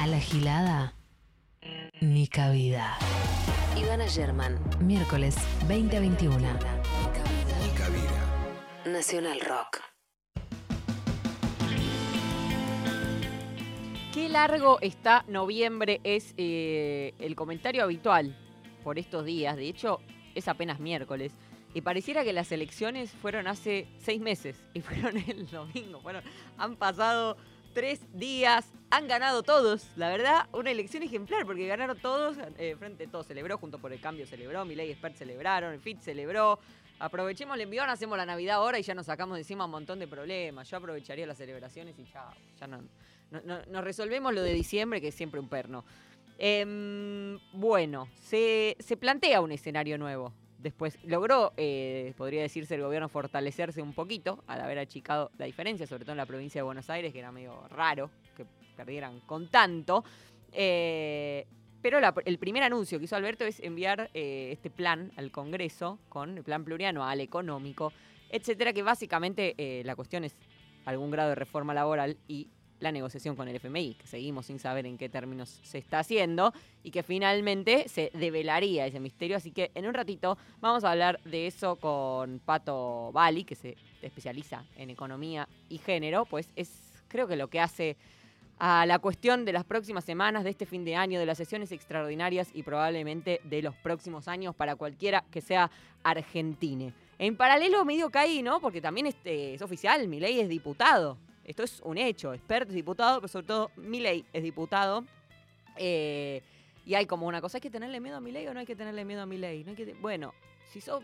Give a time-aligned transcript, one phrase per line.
[0.00, 0.94] A la gilada,
[2.00, 2.96] ni cabida.
[3.76, 5.36] Ivana German, miércoles
[5.68, 6.38] 2021.
[6.38, 8.86] Ni cabida.
[8.86, 9.82] Nacional Rock.
[14.14, 18.34] Qué largo está noviembre es eh, el comentario habitual
[18.82, 19.54] por estos días.
[19.54, 20.00] De hecho,
[20.34, 21.34] es apenas miércoles.
[21.74, 26.00] Y pareciera que las elecciones fueron hace seis meses y fueron el domingo.
[26.00, 26.20] Bueno,
[26.56, 27.36] han pasado
[27.72, 29.86] tres días, han ganado todos.
[29.96, 33.26] La verdad, una elección ejemplar porque ganaron todos, eh, frente a todos.
[33.26, 36.58] Celebró, junto por el cambio celebró, Milei Expert celebraron, el FIT celebró.
[36.98, 39.98] Aprovechemos el envión, hacemos la Navidad ahora y ya nos sacamos de encima un montón
[39.98, 40.68] de problemas.
[40.68, 42.82] Yo aprovecharía las celebraciones y ya, no-
[43.30, 45.84] no- nos resolvemos lo de diciembre, que es siempre un perno.
[46.38, 50.32] Em, bueno, se, se plantea un escenario nuevo.
[50.62, 55.86] Después logró, eh, podría decirse, el gobierno fortalecerse un poquito al haber achicado la diferencia,
[55.86, 58.44] sobre todo en la provincia de Buenos Aires, que era medio raro que
[58.76, 60.04] perdieran con tanto.
[60.52, 61.46] Eh,
[61.80, 66.36] pero el primer anuncio que hizo Alberto es enviar eh, este plan al Congreso con
[66.36, 67.94] el plan plurianual, económico,
[68.28, 70.36] etcétera, que básicamente la cuestión es
[70.84, 72.48] algún grado de reforma laboral y
[72.80, 76.52] la negociación con el FMI, que seguimos sin saber en qué términos se está haciendo
[76.82, 79.36] y que finalmente se develaría ese misterio.
[79.36, 83.76] Así que en un ratito vamos a hablar de eso con Pato Bali, que se
[84.02, 87.96] especializa en economía y género, pues es creo que lo que hace
[88.58, 91.72] a la cuestión de las próximas semanas, de este fin de año, de las sesiones
[91.72, 95.70] extraordinarias y probablemente de los próximos años para cualquiera que sea
[96.02, 96.92] argentine.
[97.18, 98.60] En paralelo medio caí, ¿no?
[98.60, 101.16] Porque también este, es oficial, Milei es diputado.
[101.44, 102.32] Esto es un hecho.
[102.32, 105.04] Expert es diputado, pero sobre todo Milei es diputado.
[105.76, 106.42] Eh,
[106.86, 108.76] y hay como una cosa, ¿hay que tenerle miedo a Milei o no hay que
[108.76, 109.64] tenerle miedo a Milei?
[109.64, 110.34] No hay bueno,
[110.72, 111.02] si sos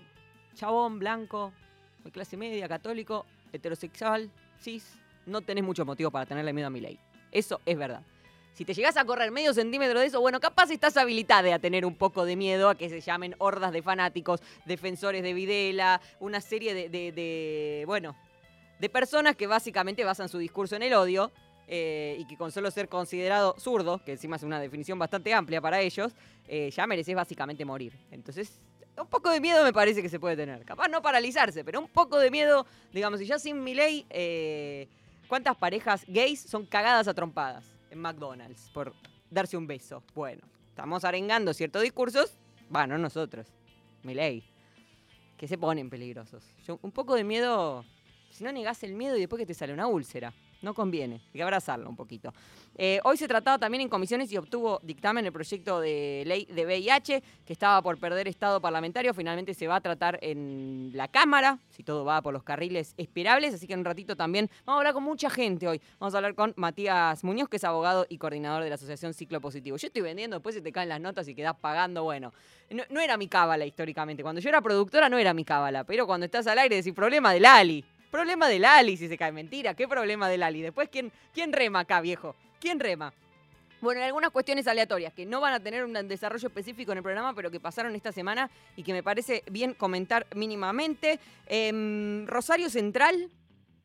[0.54, 1.52] chabón, blanco,
[2.04, 4.94] de clase media, católico, heterosexual, cis,
[5.26, 6.98] no tenés mucho motivo para tenerle miedo a Milei.
[7.30, 8.02] Eso es verdad.
[8.54, 11.84] Si te llegás a correr medio centímetro de eso, bueno, capaz estás habilitada a tener
[11.84, 16.40] un poco de miedo a que se llamen hordas de fanáticos, defensores de Videla, una
[16.40, 18.16] serie de, de- de, bueno,
[18.78, 21.32] de personas que básicamente basan su discurso en el odio
[21.68, 25.60] eh, y que con solo ser considerado zurdo, que encima es una definición bastante amplia
[25.60, 26.12] para ellos,
[26.46, 27.92] eh, ya mereces básicamente morir.
[28.10, 28.60] Entonces,
[28.96, 30.64] un poco de miedo me parece que se puede tener.
[30.64, 34.06] Capaz no paralizarse, pero un poco de miedo, digamos, si ya sin mi ley,
[35.28, 38.94] ¿cuántas parejas gays son cagadas a trompadas en McDonald's por
[39.30, 40.02] darse un beso?
[40.14, 42.32] Bueno, estamos arengando ciertos discursos,
[42.70, 43.46] bueno, nosotros,
[44.02, 44.44] mi ley,
[45.36, 46.44] que se ponen peligrosos.
[46.80, 47.84] Un poco de miedo,
[48.36, 50.32] si no negás el miedo y después que te sale una úlcera.
[50.62, 52.32] No conviene, hay que abrazarlo un poquito.
[52.76, 56.64] Eh, hoy se trataba también en comisiones y obtuvo dictamen el proyecto de ley de
[56.64, 59.14] VIH, que estaba por perder estado parlamentario.
[59.14, 63.54] Finalmente se va a tratar en la Cámara, si todo va por los carriles esperables.
[63.54, 65.80] Así que en un ratito también vamos a hablar con mucha gente hoy.
[65.98, 69.40] Vamos a hablar con Matías Muñoz, que es abogado y coordinador de la Asociación Ciclo
[69.40, 69.76] Positivo.
[69.76, 72.04] Yo estoy vendiendo, después se te caen las notas y quedás pagando.
[72.04, 72.32] Bueno,
[72.90, 74.22] no, era mi cábala históricamente.
[74.22, 77.32] Cuando yo era productora no era mi cábala, pero cuando estás al aire decís problema
[77.32, 77.84] del Ali.
[78.16, 79.30] Problema del Ali, si se cae.
[79.30, 80.62] Mentira, ¿qué problema del Ali?
[80.62, 82.34] Después, ¿quién, quién rema acá, viejo?
[82.58, 83.12] ¿Quién rema?
[83.82, 87.04] Bueno, en algunas cuestiones aleatorias que no van a tener un desarrollo específico en el
[87.04, 91.20] programa, pero que pasaron esta semana y que me parece bien comentar mínimamente.
[91.46, 93.28] Em, Rosario Central.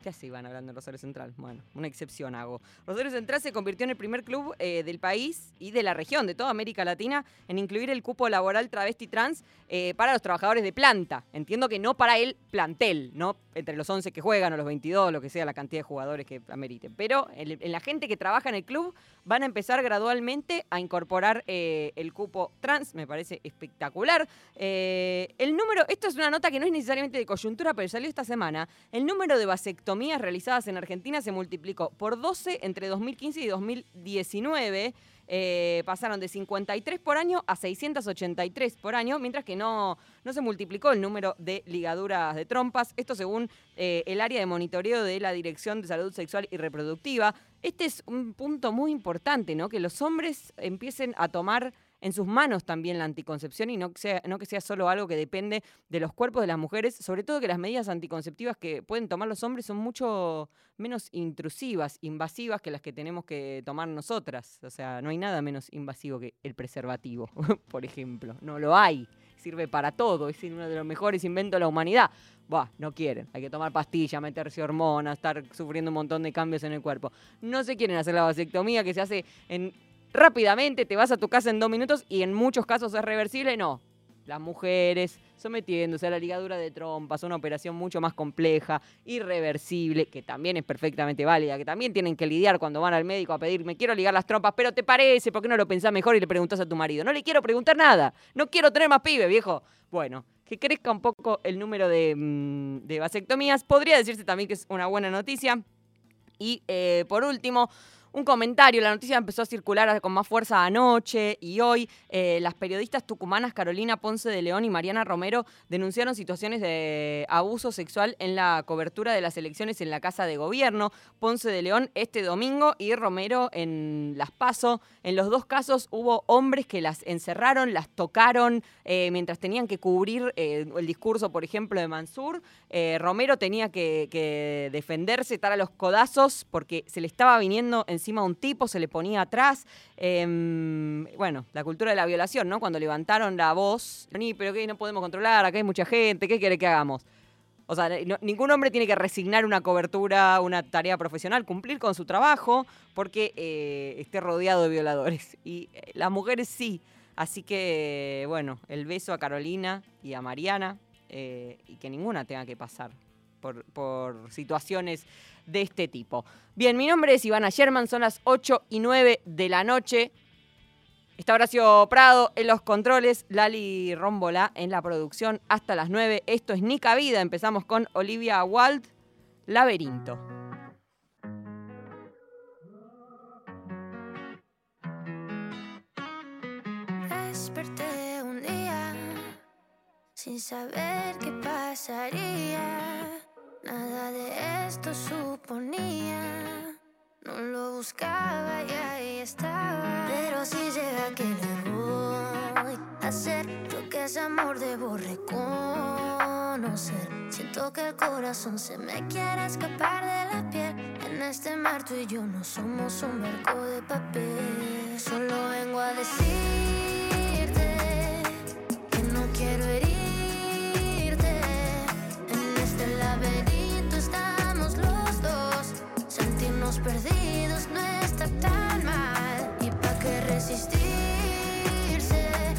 [0.01, 1.31] ¿Qué hace Iván hablando de Rosario Central?
[1.37, 2.59] Bueno, una excepción hago.
[2.87, 6.25] Rosario Central se convirtió en el primer club eh, del país y de la región,
[6.25, 10.63] de toda América Latina, en incluir el cupo laboral travesti trans eh, para los trabajadores
[10.63, 11.23] de planta.
[11.33, 15.11] Entiendo que no para el plantel, no entre los 11 que juegan o los 22,
[15.11, 16.95] lo que sea la cantidad de jugadores que ameriten.
[16.95, 21.43] Pero en, la gente que trabaja en el club van a empezar gradualmente a incorporar
[21.45, 24.27] eh, el cupo trans, me parece espectacular.
[24.55, 28.23] El número, esto es una nota que no es necesariamente de coyuntura, pero salió esta
[28.23, 28.67] semana.
[28.91, 34.93] El número de vasectomías realizadas en Argentina se multiplicó por 12 entre 2015 y 2019.
[35.27, 40.41] Eh, pasaron de 53 por año a 683 por año, mientras que no, no se
[40.41, 42.93] multiplicó el número de ligaduras de trompas.
[42.97, 47.33] Esto según eh, el área de monitoreo de la Dirección de Salud Sexual y Reproductiva.
[47.61, 49.69] Este es un punto muy importante, ¿no?
[49.69, 54.01] Que los hombres empiecen a tomar en sus manos también la anticoncepción y no que,
[54.01, 57.23] sea, no que sea solo algo que depende de los cuerpos de las mujeres, sobre
[57.23, 62.61] todo que las medidas anticonceptivas que pueden tomar los hombres son mucho menos intrusivas, invasivas
[62.61, 64.59] que las que tenemos que tomar nosotras.
[64.63, 67.29] O sea, no hay nada menos invasivo que el preservativo,
[67.69, 68.35] por ejemplo.
[68.41, 69.07] No lo hay.
[69.37, 72.11] Sirve para todo, es uno de los mejores inventos de la humanidad.
[72.47, 73.27] Buah, no quieren.
[73.33, 77.11] Hay que tomar pastillas, meterse hormonas, estar sufriendo un montón de cambios en el cuerpo.
[77.41, 79.73] No se quieren hacer la vasectomía que se hace en
[80.13, 83.57] rápidamente, te vas a tu casa en dos minutos y en muchos casos es reversible.
[83.57, 83.81] No.
[84.25, 90.21] las mujeres sometiéndose a la ligadura de trompas, una operación mucho más compleja, irreversible, que
[90.21, 93.65] también es perfectamente válida, que también tienen que lidiar cuando van al médico a pedir,
[93.65, 95.31] me quiero ligar las trompas, pero ¿te parece?
[95.31, 97.03] ¿Por qué no lo pensás mejor y le preguntás a tu marido?
[97.03, 99.63] No le quiero preguntar nada, no quiero tener más pibe, viejo.
[99.89, 104.53] Bueno, que crezca un poco el número de, mm, de vasectomías, podría decirse también que
[104.53, 105.63] es una buena noticia.
[106.37, 107.69] Y eh, por último,
[108.13, 112.53] un comentario, la noticia empezó a circular con más fuerza anoche y hoy eh, las
[112.53, 118.35] periodistas tucumanas Carolina Ponce de León y Mariana Romero denunciaron situaciones de abuso sexual en
[118.35, 120.91] la cobertura de las elecciones en la Casa de Gobierno.
[121.19, 124.81] Ponce de León este domingo y Romero en Las Paso.
[125.03, 129.77] En los dos casos hubo hombres que las encerraron, las tocaron eh, mientras tenían que
[129.77, 132.41] cubrir eh, el discurso, por ejemplo, de Mansur.
[132.99, 138.23] Romero tenía que, defenderse, estar a los codazos porque se le estaba viniendo en encima
[138.23, 139.65] un tipo, se le ponía atrás.
[139.95, 142.59] Em, bueno, la cultura de la violación, ¿no?
[142.59, 146.57] Cuando levantaron la voz, pero que no podemos controlar, acá hay mucha gente, ¿qué quiere
[146.57, 147.05] que hagamos?
[147.67, 147.89] O sea,
[148.21, 153.33] ningún hombre tiene que resignar una cobertura, una tarea profesional, cumplir con su trabajo porque
[153.37, 155.37] eh, esté rodeado de violadores.
[155.45, 156.81] Y eh, las mujeres sí.
[157.15, 160.77] Así que, bueno, el beso a Carolina y a Mariana
[161.07, 162.91] eh, y que ninguna tenga que pasar
[163.41, 165.05] por, por situaciones
[165.45, 166.25] de este tipo.
[166.55, 170.11] Bien, mi nombre es Ivana Sherman, son las 8 y 9 de la noche.
[171.17, 176.23] Está Horacio Prado en los controles, Lali Rómbola en la producción hasta las 9.
[176.25, 177.21] Esto es Nica Vida.
[177.21, 178.87] Empezamos con Olivia Wald,
[179.45, 180.17] Laberinto.
[187.27, 188.95] Desperté un día
[190.13, 193.21] sin saber qué pasaría
[193.63, 196.75] Nada de esto suponía.
[197.23, 200.07] No lo buscaba y ahí estaba.
[200.07, 207.07] Pero si llega que le voy a hacer lo que es amor, debo reconocer.
[207.29, 210.97] Siento que el corazón se me quiere escapar de la piel.
[211.05, 214.99] En este mar tú y yo no somos un barco de papel.
[214.99, 217.75] Solo vengo a decirte
[218.89, 219.90] que no quiero herir
[226.79, 229.55] perdidos no está tan mal.
[229.59, 230.79] ¿Y para qué resistirse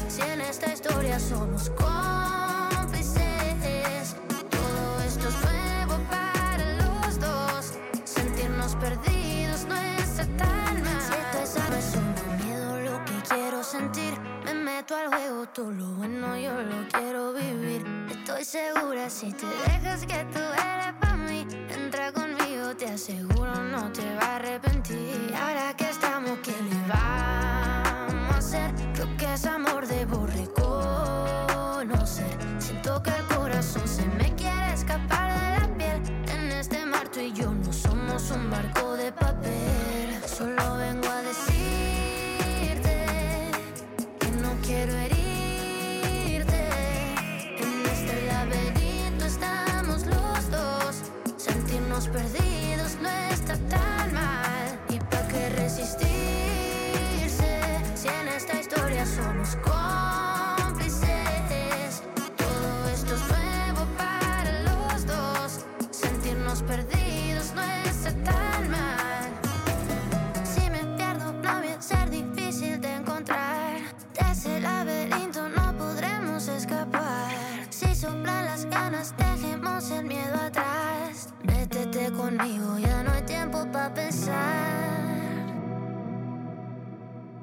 [0.07, 3.15] si en esta historia somos cómplices?
[4.49, 7.73] Todo esto es nuevo para los dos.
[8.03, 11.01] Sentirnos perdidos no está tan mal.
[11.01, 11.39] Si esto
[11.77, 14.13] es no miedo lo que quiero sentir.
[14.45, 17.83] Me meto al juego, todo lo bueno yo lo quiero vivir.
[18.11, 21.47] Estoy segura si te dejas que tú eres para mí.
[21.69, 22.11] Entra
[22.75, 25.33] te aseguro no te va a arrepentir.
[25.35, 28.73] Ahora que estamos, ¿qué le vamos a hacer?
[28.93, 30.55] Creo que es amor, debo reconocer.
[32.57, 36.01] Siento que el corazón se me quiere escapar de la piel.
[36.33, 40.19] En este mar tú y yo no somos un barco de papel.
[40.25, 40.72] Solo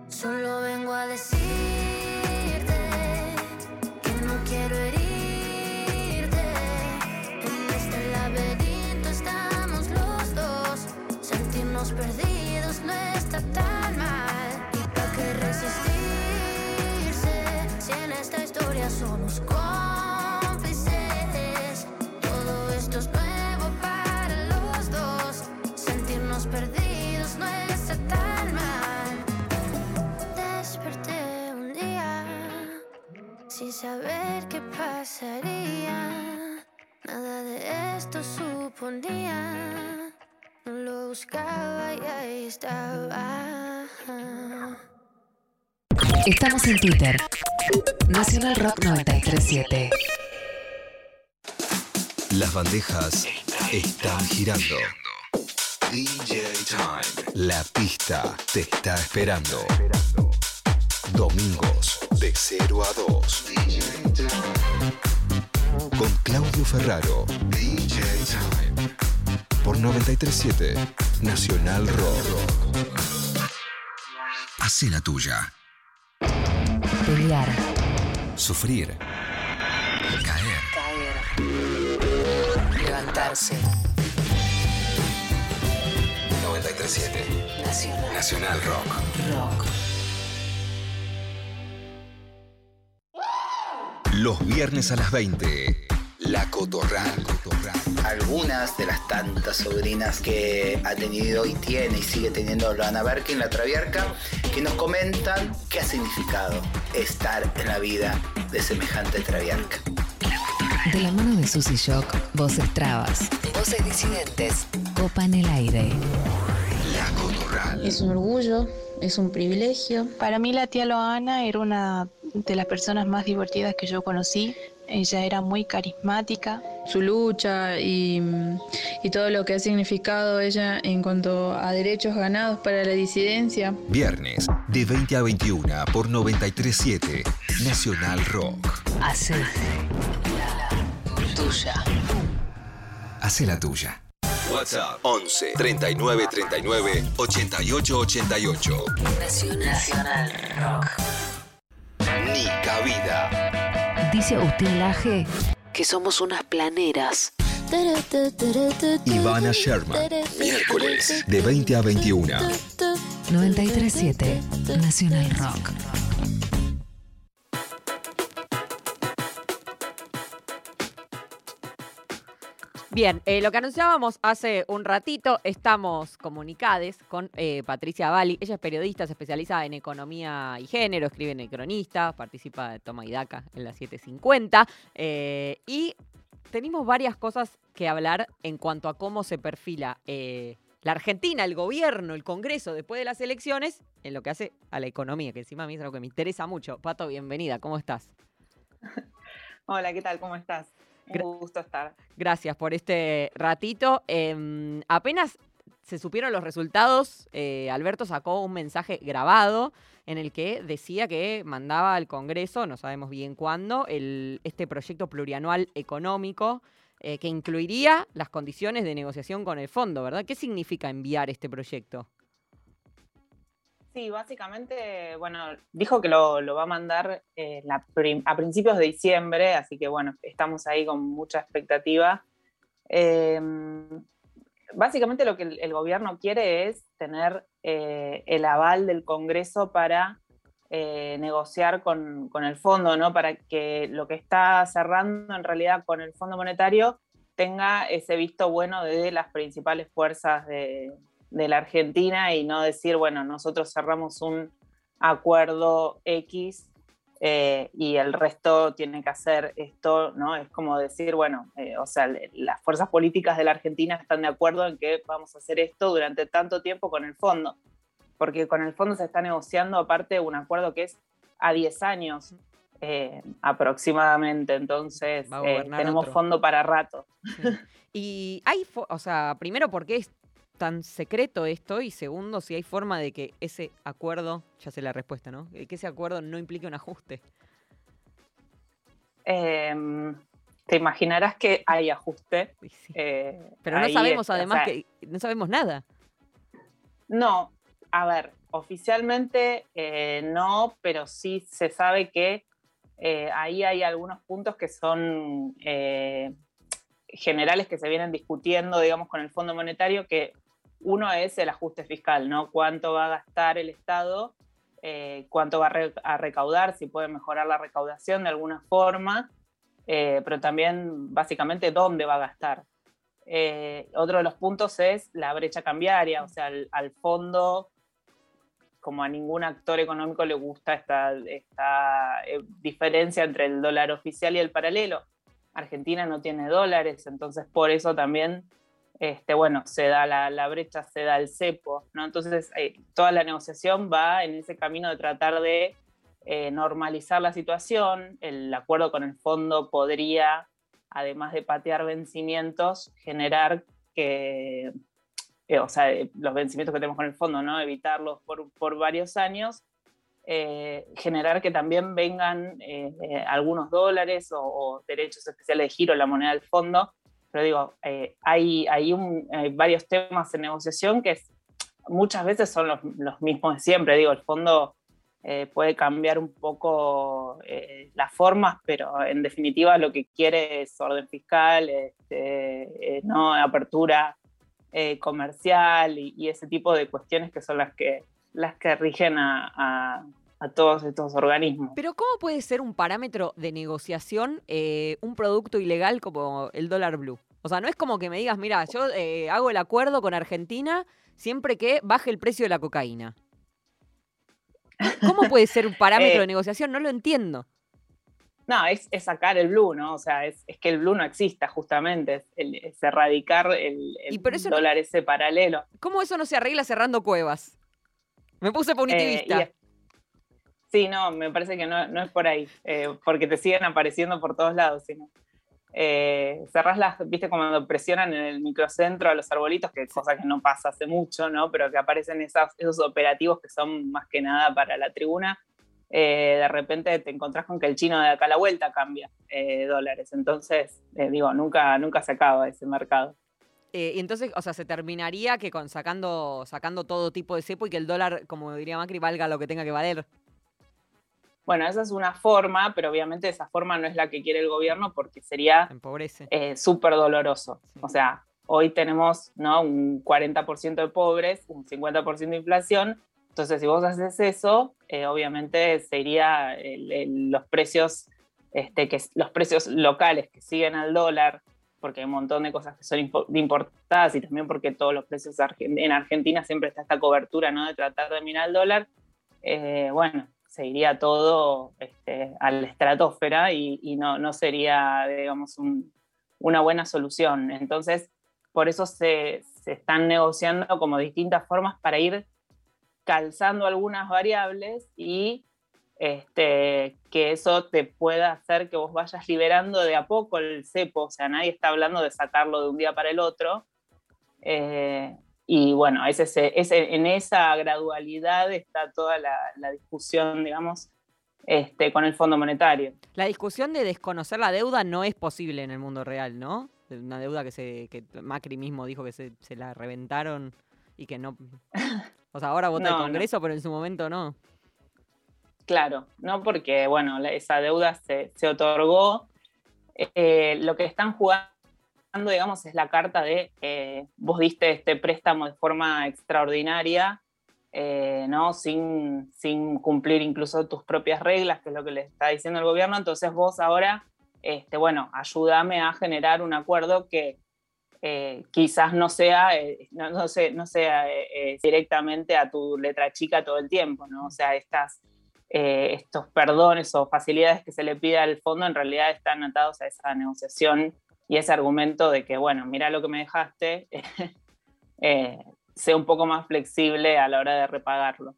[0.08, 1.40] Solo vengo a decirte
[4.02, 4.99] que no quiero herirte.
[33.80, 36.64] Saber qué pasaría.
[37.04, 40.12] Nada de esto suponía.
[40.66, 43.86] No lo buscaba y ahí estaba.
[46.26, 47.16] Estamos en Twitter.
[48.08, 49.90] Nacional Rock 937.
[52.32, 53.26] Las bandejas
[53.72, 54.76] están girando.
[55.90, 57.30] DJ Time.
[57.34, 59.64] La pista te está esperando.
[61.12, 63.44] Domingos, De 0 a 2.
[65.96, 67.24] Con Claudio Ferraro.
[67.48, 68.94] DJ Time.
[69.64, 70.74] Por 937
[71.22, 72.90] Nacional Rock.
[74.58, 75.52] Hacé la tuya.
[78.34, 78.98] Sufrir.
[78.98, 80.60] Caer.
[80.74, 81.14] Caer.
[82.82, 83.54] Levantarse.
[86.42, 87.24] 937
[87.64, 88.12] Nacional.
[88.12, 88.86] Nacional Rock.
[89.32, 89.64] Rock.
[94.14, 95.86] Los viernes a las 20.
[96.18, 97.14] La Cotorral.
[98.06, 103.38] algunas de las tantas sobrinas que ha tenido y tiene y sigue teniendo Loana Berkin,
[103.38, 104.04] la Traviarca,
[104.52, 106.60] que nos comentan qué ha significado
[106.94, 108.20] estar en la vida
[108.50, 109.78] de semejante Traviarca.
[110.92, 115.90] De la mano de Susy Shock, voces trabas, voces disidentes, copan el aire.
[116.94, 117.86] La Cotorral.
[117.86, 118.66] Es un orgullo,
[119.00, 120.06] es un privilegio.
[120.18, 124.56] Para mí la tía Loana era una de las personas más divertidas que yo conocí.
[124.88, 126.62] Ella era muy carismática.
[126.86, 128.22] Su lucha y,
[129.02, 133.74] y todo lo que ha significado ella en cuanto a derechos ganados para la disidencia.
[133.88, 137.22] Viernes de 20 a 21 por 937
[137.64, 138.82] Nacional Rock.
[139.00, 139.46] Hace la
[141.34, 141.84] tuya.
[143.20, 144.02] Hace la tuya.
[144.52, 148.84] WhatsApp 11 39 39 88 88.
[149.58, 150.86] Nacional Rock.
[152.32, 154.10] Ni cabida.
[154.12, 155.26] Dice Agustín Laje
[155.72, 157.32] que somos unas planeras.
[159.04, 160.08] Ivana Sherman.
[160.38, 162.26] Miércoles de 20 a 21.
[163.30, 164.40] 937
[164.78, 165.70] Nacional Rock.
[172.92, 178.36] Bien, eh, lo que anunciábamos hace un ratito, estamos comunicades con eh, Patricia Bali.
[178.40, 182.80] Ella es periodista, se especializa en economía y género, escribe en El Cronista, participa de
[182.80, 184.66] Toma y Daca en la 750.
[184.96, 185.94] eh, y
[186.50, 191.54] tenemos varias cosas que hablar en cuanto a cómo se perfila eh, la Argentina, el
[191.54, 195.40] gobierno, el Congreso después de las elecciones, en lo que hace a la economía, que
[195.40, 196.78] encima a mí es algo que me interesa mucho.
[196.78, 198.10] Pato, bienvenida, ¿cómo estás?
[199.66, 200.18] Hola, ¿qué tal?
[200.18, 200.66] ¿Cómo estás?
[201.12, 201.94] Un gusto estar.
[202.16, 204.02] Gracias por este ratito.
[204.06, 205.38] Em, apenas
[205.82, 209.72] se supieron los resultados, eh, Alberto sacó un mensaje grabado
[210.06, 215.08] en el que decía que mandaba al Congreso, no sabemos bien cuándo, el, este proyecto
[215.08, 216.62] plurianual económico
[217.00, 220.24] eh, que incluiría las condiciones de negociación con el fondo, ¿verdad?
[220.24, 222.06] ¿Qué significa enviar este proyecto?
[223.92, 227.62] Sí, básicamente, bueno, dijo que lo, va a mandar eh,
[228.24, 232.24] a principios de diciembre, así que bueno, estamos ahí con mucha expectativa.
[232.88, 233.40] Eh,
[234.74, 240.20] básicamente lo que el, el gobierno quiere es tener eh, el aval del Congreso para
[240.70, 243.12] eh, negociar con, con el fondo, ¿no?
[243.12, 247.00] Para que lo que está cerrando en realidad con el Fondo Monetario
[247.34, 250.92] tenga ese visto bueno de las principales fuerzas de,
[251.30, 254.50] de la Argentina y no decir, bueno, nosotros cerramos un
[254.98, 256.70] acuerdo X
[257.22, 260.36] eh, y el resto tiene que hacer esto, ¿no?
[260.36, 264.28] Es como decir, bueno, eh, o sea, las fuerzas políticas de la Argentina están de
[264.28, 267.56] acuerdo en que vamos a hacer esto durante tanto tiempo con el fondo,
[268.16, 270.98] porque con el fondo se está negociando aparte un acuerdo que es
[271.38, 272.34] a 10 años
[272.80, 276.12] eh, aproximadamente, entonces tenemos otro.
[276.12, 277.06] fondo para rato.
[277.92, 280.10] Y hay, o sea, primero, ¿por qué es
[280.60, 281.80] tan secreto esto?
[281.80, 285.48] Y segundo, si hay forma de que ese acuerdo, ya sé la respuesta, ¿no?
[285.54, 287.22] Eh, Que ese acuerdo no implique un ajuste.
[289.24, 290.14] Em,
[290.66, 292.54] te imaginarás que hay ajuste.
[292.60, 292.92] Sí.
[292.94, 295.82] eh, Pero no sabemos además sea, que no sabemos nada.
[297.08, 297.50] No,
[297.90, 302.44] a ver, oficialmente eh, no, pero sí se sabe que
[302.98, 306.34] eh, ahí hay algunos puntos que son eh,
[307.08, 310.34] generales que se vienen discutiendo, digamos, con el Fondo Monetario, que
[310.80, 312.50] uno es el ajuste fiscal, ¿no?
[312.50, 314.34] Cuánto va a gastar el Estado,
[314.82, 319.30] eh, cuánto va a, re- a recaudar, si puede mejorar la recaudación de alguna forma,
[319.86, 322.64] eh, pero también básicamente dónde va a gastar.
[323.26, 327.68] Eh, otro de los puntos es la brecha cambiaria, o sea, al, fondo,
[328.80, 332.22] como a ningún actor económico le gusta esta, esta
[332.60, 335.02] diferencia entre el dólar oficial y el paralelo.
[335.52, 338.44] Argentina no tiene dólares, entonces por eso también,
[339.00, 342.04] este, bueno, se da la, brecha, se da el cepo, ¿no?
[342.04, 345.74] Entonces eh, toda la negociación va en ese camino de tratar de
[346.26, 348.18] eh, normalizar la situación.
[348.20, 350.46] El acuerdo con el fondo podría
[350.90, 353.64] además de patear vencimientos, generar
[353.94, 354.72] que,
[355.48, 357.58] eh, o sea, los vencimientos que tenemos con el fondo, ¿no?
[357.58, 359.62] Evitarlos por, por varios años.
[360.96, 362.58] generar que también vengan
[363.26, 366.92] algunos dólares o, o derechos especiales de giro, la moneda del fondo.
[367.30, 368.92] Pero digo, eh, hay, hay,
[369.52, 371.18] varios temas en negociación que
[371.88, 373.96] muchas veces son los, los mismos de siempre.
[373.96, 374.74] Digo, el fondo
[375.22, 380.80] eh, puede cambiar un poco eh, las formas, pero en definitiva lo que quiere es
[380.80, 384.16] orden fiscal, este, no apertura
[385.00, 390.06] comercial y, ese tipo de cuestiones que son las que, las que rigen a-
[390.40, 391.70] a todos estos organismos.
[391.76, 396.96] Pero ¿cómo puede ser un parámetro de negociación eh, un producto ilegal como el dólar
[396.96, 397.18] blue?
[397.42, 400.14] O sea, no es como que me digas, mira, yo eh, hago el acuerdo con
[400.14, 403.14] Argentina siempre que baje el precio de la cocaína.
[405.06, 406.72] ¿Cómo puede ser un parámetro Eh, de negociación?
[406.72, 407.46] No lo entiendo.
[408.46, 409.94] No, es, es sacar el blue, ¿no?
[409.94, 413.96] O sea, es, es que el blue no exista justamente, es, el- es erradicar el,
[414.02, 415.64] el Y pero eso no- dólar ese paralelo.
[415.78, 417.56] ¿Cómo eso no se arregla cerrando cuevas?
[418.40, 419.50] Me puse punitivista.
[420.70, 424.36] Sí, no, me parece que no, es por ahí, eh, porque te siguen apareciendo por
[424.36, 424.84] todos lados.
[424.84, 425.08] Sino,
[425.72, 430.16] eh, cerrás las, viste, cuando presionan en el microcentro a los arbolitos, que es cosa
[430.16, 431.50] que no pasa hace mucho, ¿no?
[431.50, 435.38] Pero que aparecen esos operativos que son más que nada para la tribuna.
[435.92, 439.10] eh, de repente te encontrás con que el chino de acá a la vuelta cambia
[439.28, 440.12] eh, dólares.
[440.12, 443.16] Entonces, digo, nunca, nunca se acaba ese mercado.
[443.72, 447.70] Y entonces, o sea, se terminaría que con sacando, sacando todo tipo de cepo y
[447.70, 450.06] que el dólar, como diría Macri, valga lo que tenga que valer.
[451.50, 454.48] Bueno, esa es una forma, pero obviamente esa forma no es la que quiere el
[454.48, 455.66] gobierno porque sería
[456.30, 457.60] eh, súper doloroso.
[457.74, 457.80] Sí.
[457.82, 459.60] O sea, hoy tenemos ¿no?
[459.62, 463.02] un 40% de pobres, un 50% de inflación.
[463.30, 468.08] Entonces, si vos haces eso, eh, obviamente sería el- el- los precios,
[468.52, 471.42] este, que, los precios locales que siguen al dólar,
[471.80, 473.00] porque hay un montón de cosas que son
[473.34, 477.66] importadas y también porque todos los precios en Argentina siempre está esta cobertura ¿no?
[477.66, 478.86] de tratar de mirar el dólar.
[479.42, 485.92] eh, bueno, se iría todo este, a la estratosfera y, no, sería, digamos, un,
[486.40, 487.52] una buena solución.
[487.52, 488.10] Entonces,
[488.50, 492.26] por eso se, se están negociando como distintas formas para ir
[493.04, 495.46] calzando algunas variables y
[496.00, 501.04] este, que eso te pueda hacer que vos vayas liberando de a poco el cepo.
[501.04, 503.66] O sea, nadie está hablando de sacarlo de un día para el otro.
[504.42, 505.16] Eh,
[505.52, 510.90] y bueno, ese, ese- ese- en esa gradualidad está toda la, la discusión, digamos,
[511.44, 512.92] este, con el Fondo Monetario.
[513.14, 516.68] La discusión de desconocer la deuda no es posible en el mundo real, ¿no?
[516.90, 520.54] Una deuda que se que Macri mismo dijo que se, se la reventaron
[520.96, 521.36] y que no...
[522.32, 523.04] O sea, ahora vota No, el no.
[523.06, 524.36] Congreso, pero en su momento no.
[525.66, 529.26] Claro, no porque, bueno, esa deuda se, se otorgó.
[529.94, 531.48] Eh, lo que están jugando,
[532.14, 537.22] digamos, es la carta de eh, vos diste este préstamo de forma extraordinaria,
[537.72, 538.52] eh, ¿no?
[538.52, 542.66] Sin, sin cumplir incluso tus propias reglas, que es lo que le está diciendo el
[542.66, 542.96] gobierno.
[542.96, 544.04] Entonces vos ahora,
[544.42, 547.38] este, bueno, ayúdame a generar un acuerdo que
[548.02, 553.12] eh, quizás no sea, eh, no, no no sea eh, eh, directamente a tu letra
[553.12, 554.26] chica todo el tiempo, ¿no?
[554.26, 555.00] O sea, estas
[555.50, 559.80] eh, estos perdones o facilidades que se le pide al fondo en realidad están atados
[559.80, 560.94] a esa negociación
[561.30, 563.86] y ese argumento de que, bueno, mira lo que me dejaste,
[565.00, 565.38] eh,
[565.76, 568.34] sea un poco más flexible a la hora de repagarlo.